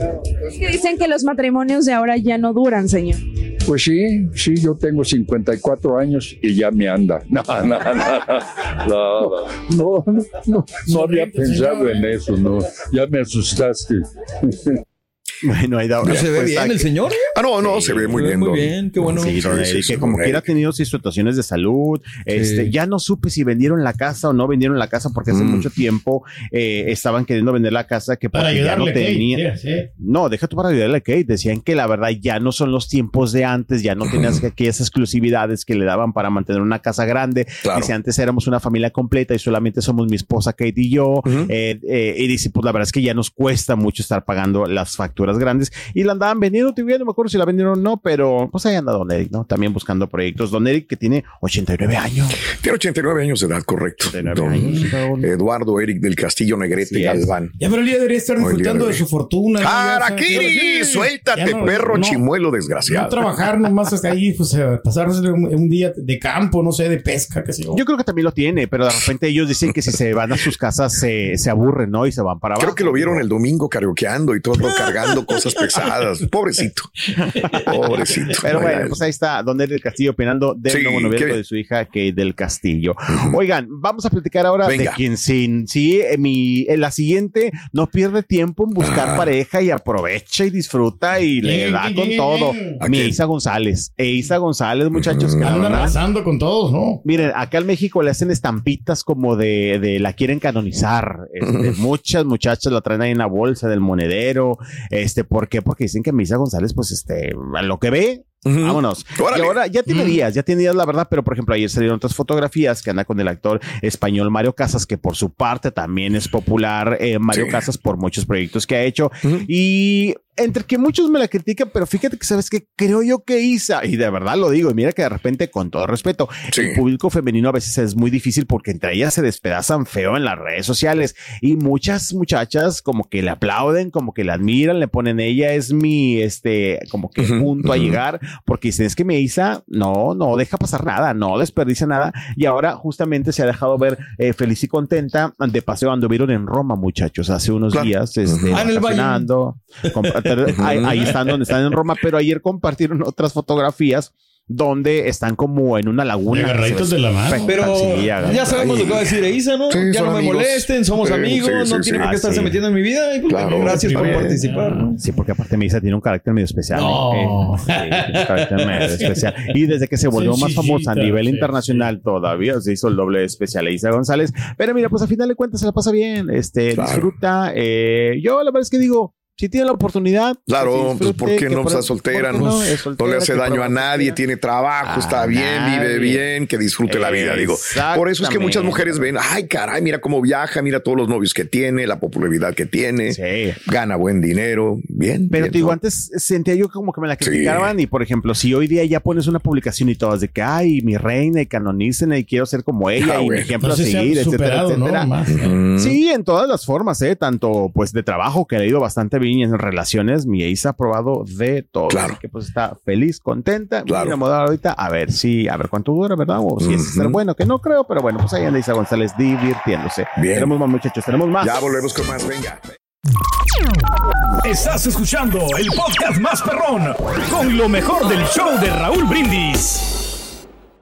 Es 0.48 0.58
que 0.58 0.66
dicen 0.66 0.98
que 0.98 1.06
los 1.06 1.22
matrimonios 1.22 1.84
de 1.84 1.92
ahora 1.92 2.16
ya 2.16 2.36
no 2.36 2.52
duran, 2.52 2.88
señor. 2.88 3.18
Pues 3.68 3.82
sí, 3.82 4.30
sí, 4.32 4.56
yo 4.56 4.74
tengo 4.76 5.04
54 5.04 5.98
años 5.98 6.34
y 6.40 6.54
ya 6.54 6.70
me 6.70 6.88
anda. 6.88 7.22
No, 7.28 7.42
no, 7.62 7.78
no, 7.78 7.84
no, 9.76 10.04
no, 10.04 10.04
no, 10.06 10.24
no, 10.46 10.64
no 10.86 11.02
había 11.02 11.30
pensado 11.30 11.86
en 11.90 12.02
eso, 12.06 12.34
no, 12.34 12.60
ya 12.92 13.06
me 13.06 13.20
asustaste. 13.20 13.96
Bueno, 15.42 15.78
ahí 15.78 15.88
da 15.88 16.02
¿No 16.02 16.14
se 16.14 16.30
ve 16.30 16.44
bien 16.44 16.70
el 16.70 16.78
señor? 16.78 17.12
Ah, 17.36 17.42
no, 17.42 17.62
no, 17.62 17.80
se 17.80 17.92
ve 17.92 18.08
muy 18.08 18.22
Se 18.22 18.28
bien. 18.28 18.40
muy 18.40 18.58
bien, 18.58 18.90
qué 18.90 19.00
bueno. 19.00 19.20
Sí, 19.22 19.40
Sí, 19.40 19.82
sí, 19.82 19.92
que 19.94 19.98
como 19.98 20.16
quiera 20.18 20.38
ha 20.40 20.42
tenido 20.42 20.72
sus 20.72 20.88
situaciones 20.88 21.36
de 21.36 21.42
salud. 21.42 22.00
Este, 22.24 22.70
ya 22.70 22.86
no 22.86 22.98
supe 22.98 23.30
si 23.30 23.44
vendieron 23.44 23.82
la 23.84 23.92
casa 23.92 24.28
o 24.30 24.32
no 24.32 24.46
vendieron 24.48 24.78
la 24.78 24.88
casa 24.88 25.10
porque 25.14 25.30
hace 25.32 25.44
Mm. 25.44 25.50
mucho 25.50 25.70
tiempo 25.70 26.24
eh, 26.50 26.86
estaban 26.88 27.24
queriendo 27.24 27.52
vender 27.52 27.72
la 27.72 27.86
casa 27.86 28.16
que 28.16 28.28
Para 28.30 28.44
porque 28.48 28.56
ya 28.64 28.76
no 28.76 28.84
ayudarle, 28.84 28.92
Kate, 28.92 29.06
tenía. 29.12 29.56
sí, 29.56 29.68
sí. 29.68 29.74
No, 29.98 30.28
deja 30.28 30.46
tú 30.48 30.56
para 30.56 30.70
ayudarle 30.70 30.98
a 30.98 31.00
Kate. 31.00 31.24
Decían 31.24 31.60
que 31.60 31.74
la 31.74 31.86
verdad 31.86 32.08
ya 32.20 32.40
no 32.40 32.52
son 32.52 32.72
los 32.72 32.88
tiempos 32.88 33.32
de 33.32 33.44
antes, 33.44 33.82
ya 33.82 33.94
no 33.94 34.04
tenías 34.10 34.40
que 34.40 34.48
aquellas 34.48 34.80
exclusividades 34.80 35.64
que 35.64 35.74
le 35.74 35.84
daban 35.84 36.12
para 36.12 36.30
mantener 36.30 36.60
una 36.62 36.80
casa 36.80 37.04
grande. 37.04 37.46
Claro. 37.62 37.80
Dice, 37.80 37.92
antes 37.92 38.18
éramos 38.18 38.46
una 38.46 38.60
familia 38.60 38.90
completa 38.90 39.34
y 39.34 39.38
solamente 39.38 39.80
somos 39.82 40.08
mi 40.08 40.16
esposa 40.16 40.52
Kate 40.52 40.72
y 40.76 40.90
yo. 40.90 41.22
Eh, 41.48 41.78
eh, 41.88 42.14
y 42.18 42.26
dice, 42.26 42.50
pues 42.50 42.64
la 42.64 42.72
verdad 42.72 42.86
es 42.86 42.92
que 42.92 43.02
ya 43.02 43.14
nos 43.14 43.30
cuesta 43.30 43.76
mucho 43.76 44.02
estar 44.02 44.24
pagando 44.24 44.66
las 44.66 44.96
facturas 44.96 45.27
grandes. 45.36 45.72
Y 45.94 46.04
la 46.04 46.12
andaban 46.12 46.38
vendiendo, 46.38 46.72
todavía 46.72 46.96
no 46.98 47.06
me 47.06 47.10
acuerdo 47.10 47.28
si 47.28 47.38
la 47.38 47.44
vendieron 47.44 47.80
o 47.80 47.82
no, 47.82 47.96
pero 48.00 48.48
pues 48.52 48.64
ahí 48.66 48.76
anda 48.76 48.92
Don 48.92 49.10
Eric, 49.10 49.32
¿no? 49.32 49.44
También 49.44 49.72
buscando 49.72 50.08
proyectos. 50.08 50.52
Don 50.52 50.68
Eric 50.68 50.86
que 50.86 50.96
tiene 50.96 51.24
89 51.40 51.96
años. 51.96 52.32
Tiene 52.62 52.76
89 52.76 53.22
años 53.24 53.40
de 53.40 53.46
edad, 53.48 53.62
correcto. 53.64 54.06
89 54.10 54.40
Don 54.40 54.52
años. 54.52 55.24
Eduardo 55.24 55.80
Eric 55.80 56.00
del 56.00 56.14
Castillo 56.14 56.56
Negrete 56.56 57.00
es. 57.00 57.04
Galván. 57.04 57.50
Ya, 57.58 57.68
pero 57.68 57.82
él 57.82 57.88
ya 57.88 57.94
debería 57.96 58.18
estar 58.18 58.36
día 58.38 58.46
disfrutando 58.46 58.84
de 58.86 58.92
de- 58.92 58.98
su 58.98 59.06
fortuna. 59.08 59.60
¿no? 59.60 59.68
¡Araquiri! 59.68 60.84
Suéltate, 60.84 61.52
no- 61.54 61.64
perro 61.64 61.96
no- 61.96 62.02
chimuelo 62.04 62.48
No 62.50 62.54
desgraciado. 62.56 63.08
trabajar 63.08 63.58
nomás 63.58 63.92
hasta 63.92 64.10
ahí, 64.10 64.32
pues 64.32 64.54
eh, 64.54 64.78
pasarse 64.82 65.20
un, 65.30 65.46
un 65.46 65.68
día 65.68 65.92
de 65.96 66.18
campo, 66.18 66.62
no 66.62 66.72
sé, 66.72 66.88
de 66.88 66.98
pesca, 66.98 67.42
qué 67.44 67.52
sé 67.52 67.64
yo. 67.64 67.74
Yo 67.76 67.84
creo 67.84 67.98
que 67.98 68.04
también 68.04 68.24
lo 68.24 68.32
tiene, 68.32 68.68
pero 68.68 68.84
de 68.86 68.90
repente 68.92 69.28
ellos 69.28 69.48
dicen 69.48 69.72
que 69.72 69.82
si 69.82 69.90
se 69.90 70.14
van 70.14 70.32
a 70.32 70.36
sus 70.36 70.56
casas 70.56 70.94
se, 70.98 71.36
se 71.36 71.50
aburren, 71.50 71.90
¿no? 71.90 72.06
Y 72.06 72.12
se 72.12 72.22
van 72.22 72.38
para 72.38 72.54
abajo. 72.54 72.66
Creo 72.68 72.74
que 72.74 72.84
lo 72.84 72.92
vieron 72.92 73.18
el 73.20 73.28
domingo 73.28 73.68
karaokeando 73.68 74.34
y 74.34 74.40
todo 74.40 74.68
cargando 74.76 75.17
cosas 75.24 75.54
pesadas. 75.54 76.20
Pobrecito. 76.30 76.82
Pobrecito. 77.64 78.38
Pero 78.42 78.60
bueno, 78.60 78.86
pues 78.88 79.00
ahí 79.02 79.10
está 79.10 79.42
Don 79.42 79.60
Eric 79.60 79.70
del 79.72 79.80
Castillo 79.82 80.10
opinando 80.12 80.54
del 80.54 80.72
Sí, 80.72 80.82
nuevo 80.82 81.00
noviazgo 81.00 81.36
de 81.36 81.44
su 81.44 81.56
hija 81.56 81.84
Kate 81.84 82.12
del 82.12 82.34
Castillo. 82.34 82.94
Oigan, 83.34 83.66
vamos 83.70 84.04
a 84.06 84.10
platicar 84.10 84.46
ahora 84.46 84.66
Venga. 84.66 84.90
de 84.90 84.96
quien 84.96 85.16
sin 85.16 85.66
sí, 85.68 86.00
en 86.00 86.20
mi, 86.22 86.64
en 86.68 86.80
la 86.80 86.90
siguiente 86.90 87.52
no 87.72 87.86
pierde 87.88 88.22
tiempo 88.22 88.64
en 88.64 88.70
buscar 88.70 89.10
Ah. 89.10 89.16
pareja 89.16 89.62
y 89.62 89.70
aprovecha 89.70 90.44
y 90.44 90.50
disfruta 90.50 91.20
y 91.20 91.40
le 91.40 91.56
Bien, 91.56 91.72
da 91.72 91.82
bien, 91.84 91.94
con 91.94 92.06
bien. 92.08 92.18
todo. 92.18 92.52
¿A 92.80 92.88
Mi? 92.88 92.98
Isa 92.98 93.24
González. 93.24 93.92
E 93.96 94.06
Isa 94.06 94.36
González, 94.38 94.90
muchachos, 94.90 95.34
que 95.34 95.40
la 95.40 95.54
Andan 95.54 95.74
arrasando 95.74 96.22
con 96.24 96.38
todos, 96.38 96.72
¿no? 96.72 97.00
Miren, 97.04 97.32
acá 97.34 97.58
en 97.58 97.66
México 97.66 98.02
le 98.02 98.10
hacen 98.10 98.30
estampitas 98.30 99.04
como 99.04 99.36
de, 99.36 99.78
de 99.80 99.98
la 99.98 100.12
quieren 100.12 100.40
canonizar. 100.40 101.20
Este, 101.32 101.72
muchas 101.78 102.24
muchachas 102.24 102.72
la 102.72 102.80
traen 102.80 103.02
ahí 103.02 103.10
en 103.12 103.18
la 103.18 103.26
bolsa 103.26 103.68
del 103.68 103.80
monedero. 103.80 104.58
Este, 104.90 105.07
¿por 105.24 105.48
qué? 105.48 105.62
Porque 105.62 105.84
dicen 105.84 106.02
que 106.02 106.12
Misa 106.12 106.36
González, 106.36 106.74
pues, 106.74 106.90
este, 106.90 107.32
a 107.54 107.62
lo 107.62 107.78
que 107.78 107.90
ve, 107.90 108.26
Vámonos. 108.44 109.04
Órale. 109.20 109.42
Y 109.42 109.46
ahora 109.46 109.66
ya 109.66 109.82
tiene 109.82 110.04
días, 110.04 110.32
ya 110.34 110.42
tiene 110.42 110.60
días, 110.62 110.74
la 110.74 110.86
verdad, 110.86 111.08
pero 111.10 111.24
por 111.24 111.34
ejemplo, 111.34 111.54
ayer 111.54 111.68
salieron 111.68 111.96
otras 111.96 112.14
fotografías 112.14 112.82
que 112.82 112.90
anda 112.90 113.04
con 113.04 113.18
el 113.20 113.28
actor 113.28 113.60
español 113.82 114.30
Mario 114.30 114.54
Casas, 114.54 114.86
que 114.86 114.96
por 114.96 115.16
su 115.16 115.32
parte 115.34 115.70
también 115.70 116.14
es 116.14 116.28
popular, 116.28 116.96
eh, 117.00 117.18
Mario 117.18 117.46
Sí. 117.46 117.50
Casas, 117.50 117.78
por 117.78 117.96
muchos 117.96 118.26
proyectos 118.26 118.66
que 118.66 118.76
ha 118.76 118.82
hecho. 118.84 119.10
Y 119.48 120.14
entre 120.36 120.62
que 120.62 120.78
muchos 120.78 121.10
me 121.10 121.18
la 121.18 121.26
critican, 121.26 121.68
pero 121.74 121.84
fíjate 121.84 122.16
que 122.16 122.24
sabes 122.24 122.48
que 122.48 122.68
creo 122.76 123.02
yo 123.02 123.24
que 123.24 123.40
Isa, 123.40 123.84
y 123.84 123.96
de 123.96 124.08
verdad 124.08 124.36
lo 124.36 124.50
digo, 124.50 124.70
y 124.70 124.74
mira 124.74 124.92
que 124.92 125.02
de 125.02 125.08
repente, 125.08 125.50
con 125.50 125.68
todo 125.72 125.88
respeto, 125.88 126.28
Sí. 126.52 126.60
el 126.60 126.74
público 126.74 127.10
femenino 127.10 127.48
a 127.48 127.52
veces 127.52 127.76
es 127.78 127.96
muy 127.96 128.08
difícil 128.08 128.46
porque 128.46 128.70
entre 128.70 128.94
ellas 128.94 129.14
se 129.14 129.22
despedazan 129.22 129.84
feo 129.84 130.16
en 130.16 130.24
las 130.24 130.38
redes 130.38 130.64
sociales 130.64 131.16
y 131.40 131.56
muchas 131.56 132.14
muchachas 132.14 132.82
como 132.82 133.08
que 133.08 133.20
le 133.22 133.30
aplauden, 133.30 133.90
como 133.90 134.14
que 134.14 134.22
la 134.22 134.34
admiran, 134.34 134.78
le 134.78 134.86
ponen 134.86 135.18
ella 135.18 135.54
es 135.54 135.72
mi, 135.72 136.20
este, 136.22 136.78
como 136.90 137.10
que 137.10 137.22
Ujú, 137.22 137.40
punto 137.40 137.72
a 137.72 137.76
llegar 137.76 138.20
porque 138.44 138.68
dicen 138.68 138.86
es 138.86 138.94
que 138.96 139.04
me 139.04 139.18
Isa 139.20 139.62
no, 139.66 140.14
no 140.14 140.36
deja 140.36 140.56
pasar 140.56 140.84
nada, 140.84 141.14
no 141.14 141.38
desperdicia 141.38 141.86
nada 141.86 142.12
y 142.36 142.46
ahora 142.46 142.74
justamente 142.76 143.32
se 143.32 143.42
ha 143.42 143.46
dejado 143.46 143.78
ver 143.78 143.98
eh, 144.18 144.32
feliz 144.32 144.62
y 144.64 144.68
contenta 144.68 145.32
de 145.38 145.62
paseo 145.62 145.90
anduvieron 145.92 146.30
en 146.30 146.46
Roma 146.46 146.76
muchachos 146.76 147.30
hace 147.30 147.52
unos 147.52 147.72
Claro. 147.72 147.86
días, 147.86 148.16
este, 148.16 148.52
Ah, 148.54 148.62
en 148.62 148.68
el 148.70 148.74
Valle. 148.80 148.96
vacacionando, 148.98 149.56
compa- 149.94 150.22
ahí, 150.64 150.82
ahí 150.84 151.00
están 151.00 151.26
donde 151.28 151.44
están 151.44 151.64
en 151.64 151.72
Roma, 151.72 151.94
pero 152.00 152.18
ayer 152.18 152.40
compartieron 152.40 153.02
otras 153.02 153.32
fotografías 153.32 154.12
donde 154.50 155.08
están 155.08 155.36
como 155.36 155.78
en 155.78 155.88
una 155.88 156.04
laguna. 156.06 156.42
Agarraditos 156.44 156.88
de 156.90 156.98
la 156.98 157.10
mano. 157.10 157.44
Pero 157.46 157.76
Sí, 157.76 158.06
ya 158.06 158.46
sabemos 158.46 158.78
lo 158.78 158.84
que 158.86 158.90
va 158.90 158.96
a 158.96 159.00
decir 159.00 159.22
Isa, 159.24 159.56
¿no? 159.58 159.70
Sí, 159.70 159.78
ya 159.92 160.00
no 160.02 160.12
me 160.12 160.18
amigos. 160.18 160.36
molesten, 160.36 160.84
somos 160.86 161.08
Sí, 161.08 161.14
amigos, 161.14 161.48
sí, 161.48 161.54
no 161.54 161.64
sí, 161.64 161.70
tiene 161.70 161.82
sí. 161.82 161.90
por 161.92 162.00
qué 162.00 162.08
Ah, 162.08 162.12
estarse 162.14 162.38
sí. 162.38 162.44
metiendo 162.44 162.68
en 162.68 162.74
mi 162.74 162.80
vida. 162.82 163.14
Y 163.14 163.20
pues, 163.20 163.32
Claro. 163.34 163.60
gracias 163.60 163.92
por 163.92 164.02
Primero. 164.02 164.20
participar. 164.22 164.74
¿no? 164.76 164.94
Sí, 164.98 165.12
porque 165.12 165.32
aparte 165.32 165.56
Misa 165.58 165.80
tiene 165.80 165.94
un 165.94 166.00
carácter 166.00 166.32
medio 166.32 166.46
especial. 166.46 166.80
No. 166.80 167.14
¿eh? 167.14 167.58
Sí, 167.58 167.66
tiene 167.66 168.20
un 168.20 168.26
carácter 168.26 168.66
medio 168.66 168.86
especial. 168.86 169.34
Y 169.54 169.66
desde 169.66 169.86
que 169.86 169.96
se 169.98 170.08
volvió 170.08 170.36
más 170.38 170.54
famosa 170.54 170.92
a 170.92 170.94
nivel 170.94 171.26
sí, 171.26 171.32
internacional, 171.32 172.00
todavía 172.02 172.58
se 172.60 172.72
hizo 172.72 172.88
el 172.88 172.96
doble 172.96 173.24
especial 173.24 173.66
a 173.66 173.70
Isa 173.70 173.90
González. 173.90 174.32
Pero 174.56 174.74
mira, 174.74 174.88
pues 174.88 175.02
a 175.02 175.06
final 175.06 175.28
de 175.28 175.34
cuentas 175.34 175.60
se 175.60 175.66
la 175.66 175.72
pasa 175.72 175.90
bien, 175.92 176.30
este, 176.30 176.74
Claro. 176.74 176.90
disfruta. 176.90 177.52
eh, 177.54 178.18
yo 178.22 178.38
la 178.42 178.50
verdad 178.50 178.62
es 178.62 178.70
que 178.70 178.78
digo, 178.78 179.14
si 179.38 179.48
tiene 179.48 179.66
la 179.66 179.72
oportunidad. 179.72 180.36
Claro, 180.46 180.72
pues 180.72 180.98
disfrute, 180.98 181.14
¿por 181.18 181.28
qué 181.30 181.36
que 181.36 181.48
no? 181.48 181.62
Pues 181.62 181.74
está 181.74 181.82
soltera, 181.82 182.32
¿por 182.32 182.38
qué 182.40 182.44
¿no? 182.44 182.62
Es 182.62 182.70
No 182.72 182.76
soltera, 182.78 183.10
le 183.10 183.16
hace 183.18 183.34
daño 183.36 183.62
a 183.62 183.68
nadie, 183.68 184.10
tiene 184.12 184.36
trabajo, 184.36 184.98
está 184.98 185.22
A 185.22 185.26
bien, 185.26 185.64
vive 185.66 185.84
nadie. 185.84 185.98
bien, 185.98 186.46
que 186.48 186.58
disfrute 186.58 186.98
la 186.98 187.10
vida, 187.10 187.34
digo. 187.36 187.56
Por 187.94 188.08
eso 188.08 188.24
es 188.24 188.28
que 188.30 188.38
muchas 188.40 188.64
mujeres 188.64 188.98
ven, 188.98 189.16
ay, 189.20 189.46
caray, 189.46 189.80
mira 189.80 190.00
cómo 190.00 190.20
viaja, 190.20 190.60
mira 190.60 190.80
todos 190.80 190.96
los 190.98 191.08
novios 191.08 191.32
que 191.34 191.44
tiene, 191.44 191.86
la 191.86 192.00
popularidad 192.00 192.52
que 192.54 192.66
tiene, 192.66 193.12
gana 193.66 193.94
buen 193.96 194.20
dinero, 194.20 194.80
bien. 194.88 195.28
Pero 195.30 195.44
bien, 195.44 195.52
te 195.52 195.58
digo, 195.58 195.68
¿no? 195.68 195.72
antes 195.74 196.10
sentía 196.16 196.54
yo 196.56 196.68
como 196.68 196.92
que 196.92 197.00
me 197.00 197.06
la 197.08 197.16
criticaban 197.16 197.78
y, 197.78 197.86
por 197.86 198.02
ejemplo, 198.02 198.34
si 198.34 198.52
hoy 198.54 198.66
día 198.66 198.84
ya 198.84 198.98
pones 199.00 199.28
una 199.28 199.38
publicación 199.38 199.88
y 199.88 199.94
todas 199.94 200.20
de 200.20 200.28
que, 200.28 200.42
ay, 200.42 200.80
mi 200.82 200.96
reina 200.96 201.40
y 201.40 201.46
canonícenla 201.46 202.18
y 202.18 202.24
quiero 202.24 202.44
ser 202.46 202.64
como 202.64 202.90
ella 202.90 203.14
Ah, 203.14 203.16
y 203.18 203.20
mi 203.20 203.26
bueno. 203.26 203.42
ejemplo 203.42 203.68
No 203.68 203.74
a 203.74 203.76
seguir, 203.76 204.18
etcétera, 204.18 204.24
superado, 204.24 204.76
¿no? 204.76 204.86
etcétera. 204.86 205.06
Más. 205.06 205.28
Ujú. 205.28 205.78
Sí, 205.78 206.08
en 206.10 206.24
todas 206.24 206.48
las 206.48 206.66
formas, 206.66 207.00
¿eh? 207.02 207.14
Tanto 207.14 207.70
pues 207.72 207.92
de 207.92 208.02
trabajo 208.02 208.46
que 208.46 208.56
le 208.58 208.64
ha 208.64 208.66
ido 208.66 208.80
bastante 208.80 209.18
bien 209.18 209.27
y 209.28 209.42
en 209.42 209.58
relaciones, 209.58 210.26
mi 210.26 210.42
Isa 210.44 210.70
ha 210.70 210.72
probado 210.74 211.24
de 211.26 211.62
todo. 211.62 211.88
Claro. 211.88 212.12
Así 212.12 212.20
que 212.20 212.28
pues 212.28 212.46
está 212.48 212.76
feliz, 212.84 213.20
contenta, 213.20 213.82
Claro. 213.82 214.04
muy 214.04 214.08
enamorada 214.08 214.44
ahorita. 214.44 214.72
A 214.72 214.88
ver 214.90 215.12
si, 215.12 215.48
a 215.48 215.56
ver 215.56 215.68
cuánto 215.68 215.92
dura, 215.92 216.16
¿verdad? 216.16 216.38
O 216.42 216.58
si 216.60 216.74
es 216.74 216.94
ser 216.94 217.08
bueno, 217.08 217.34
que 217.34 217.44
no 217.46 217.60
creo, 217.60 217.84
pero 217.84 218.00
bueno, 218.00 218.18
pues 218.20 218.32
ahí 218.34 218.44
anda 218.44 218.58
Isa 218.58 218.72
González 218.72 219.12
divirtiéndose. 219.18 220.06
Bien. 220.16 220.34
Tenemos 220.34 220.58
más 220.58 220.68
muchachos, 220.68 221.04
tenemos 221.04 221.28
más. 221.28 221.46
Ya 221.46 221.58
volvemos 221.60 221.92
con 221.94 222.06
más, 222.06 222.26
venga. 222.26 222.60
Estás 224.44 224.86
escuchando 224.86 225.38
el 225.58 225.66
podcast 225.68 226.20
más 226.20 226.42
perrón 226.42 226.94
con 227.30 227.56
lo 227.56 227.68
mejor 227.68 228.08
del 228.08 228.24
show 228.26 228.58
de 228.60 228.70
Raúl 228.70 229.04
Brindis. 229.04 229.97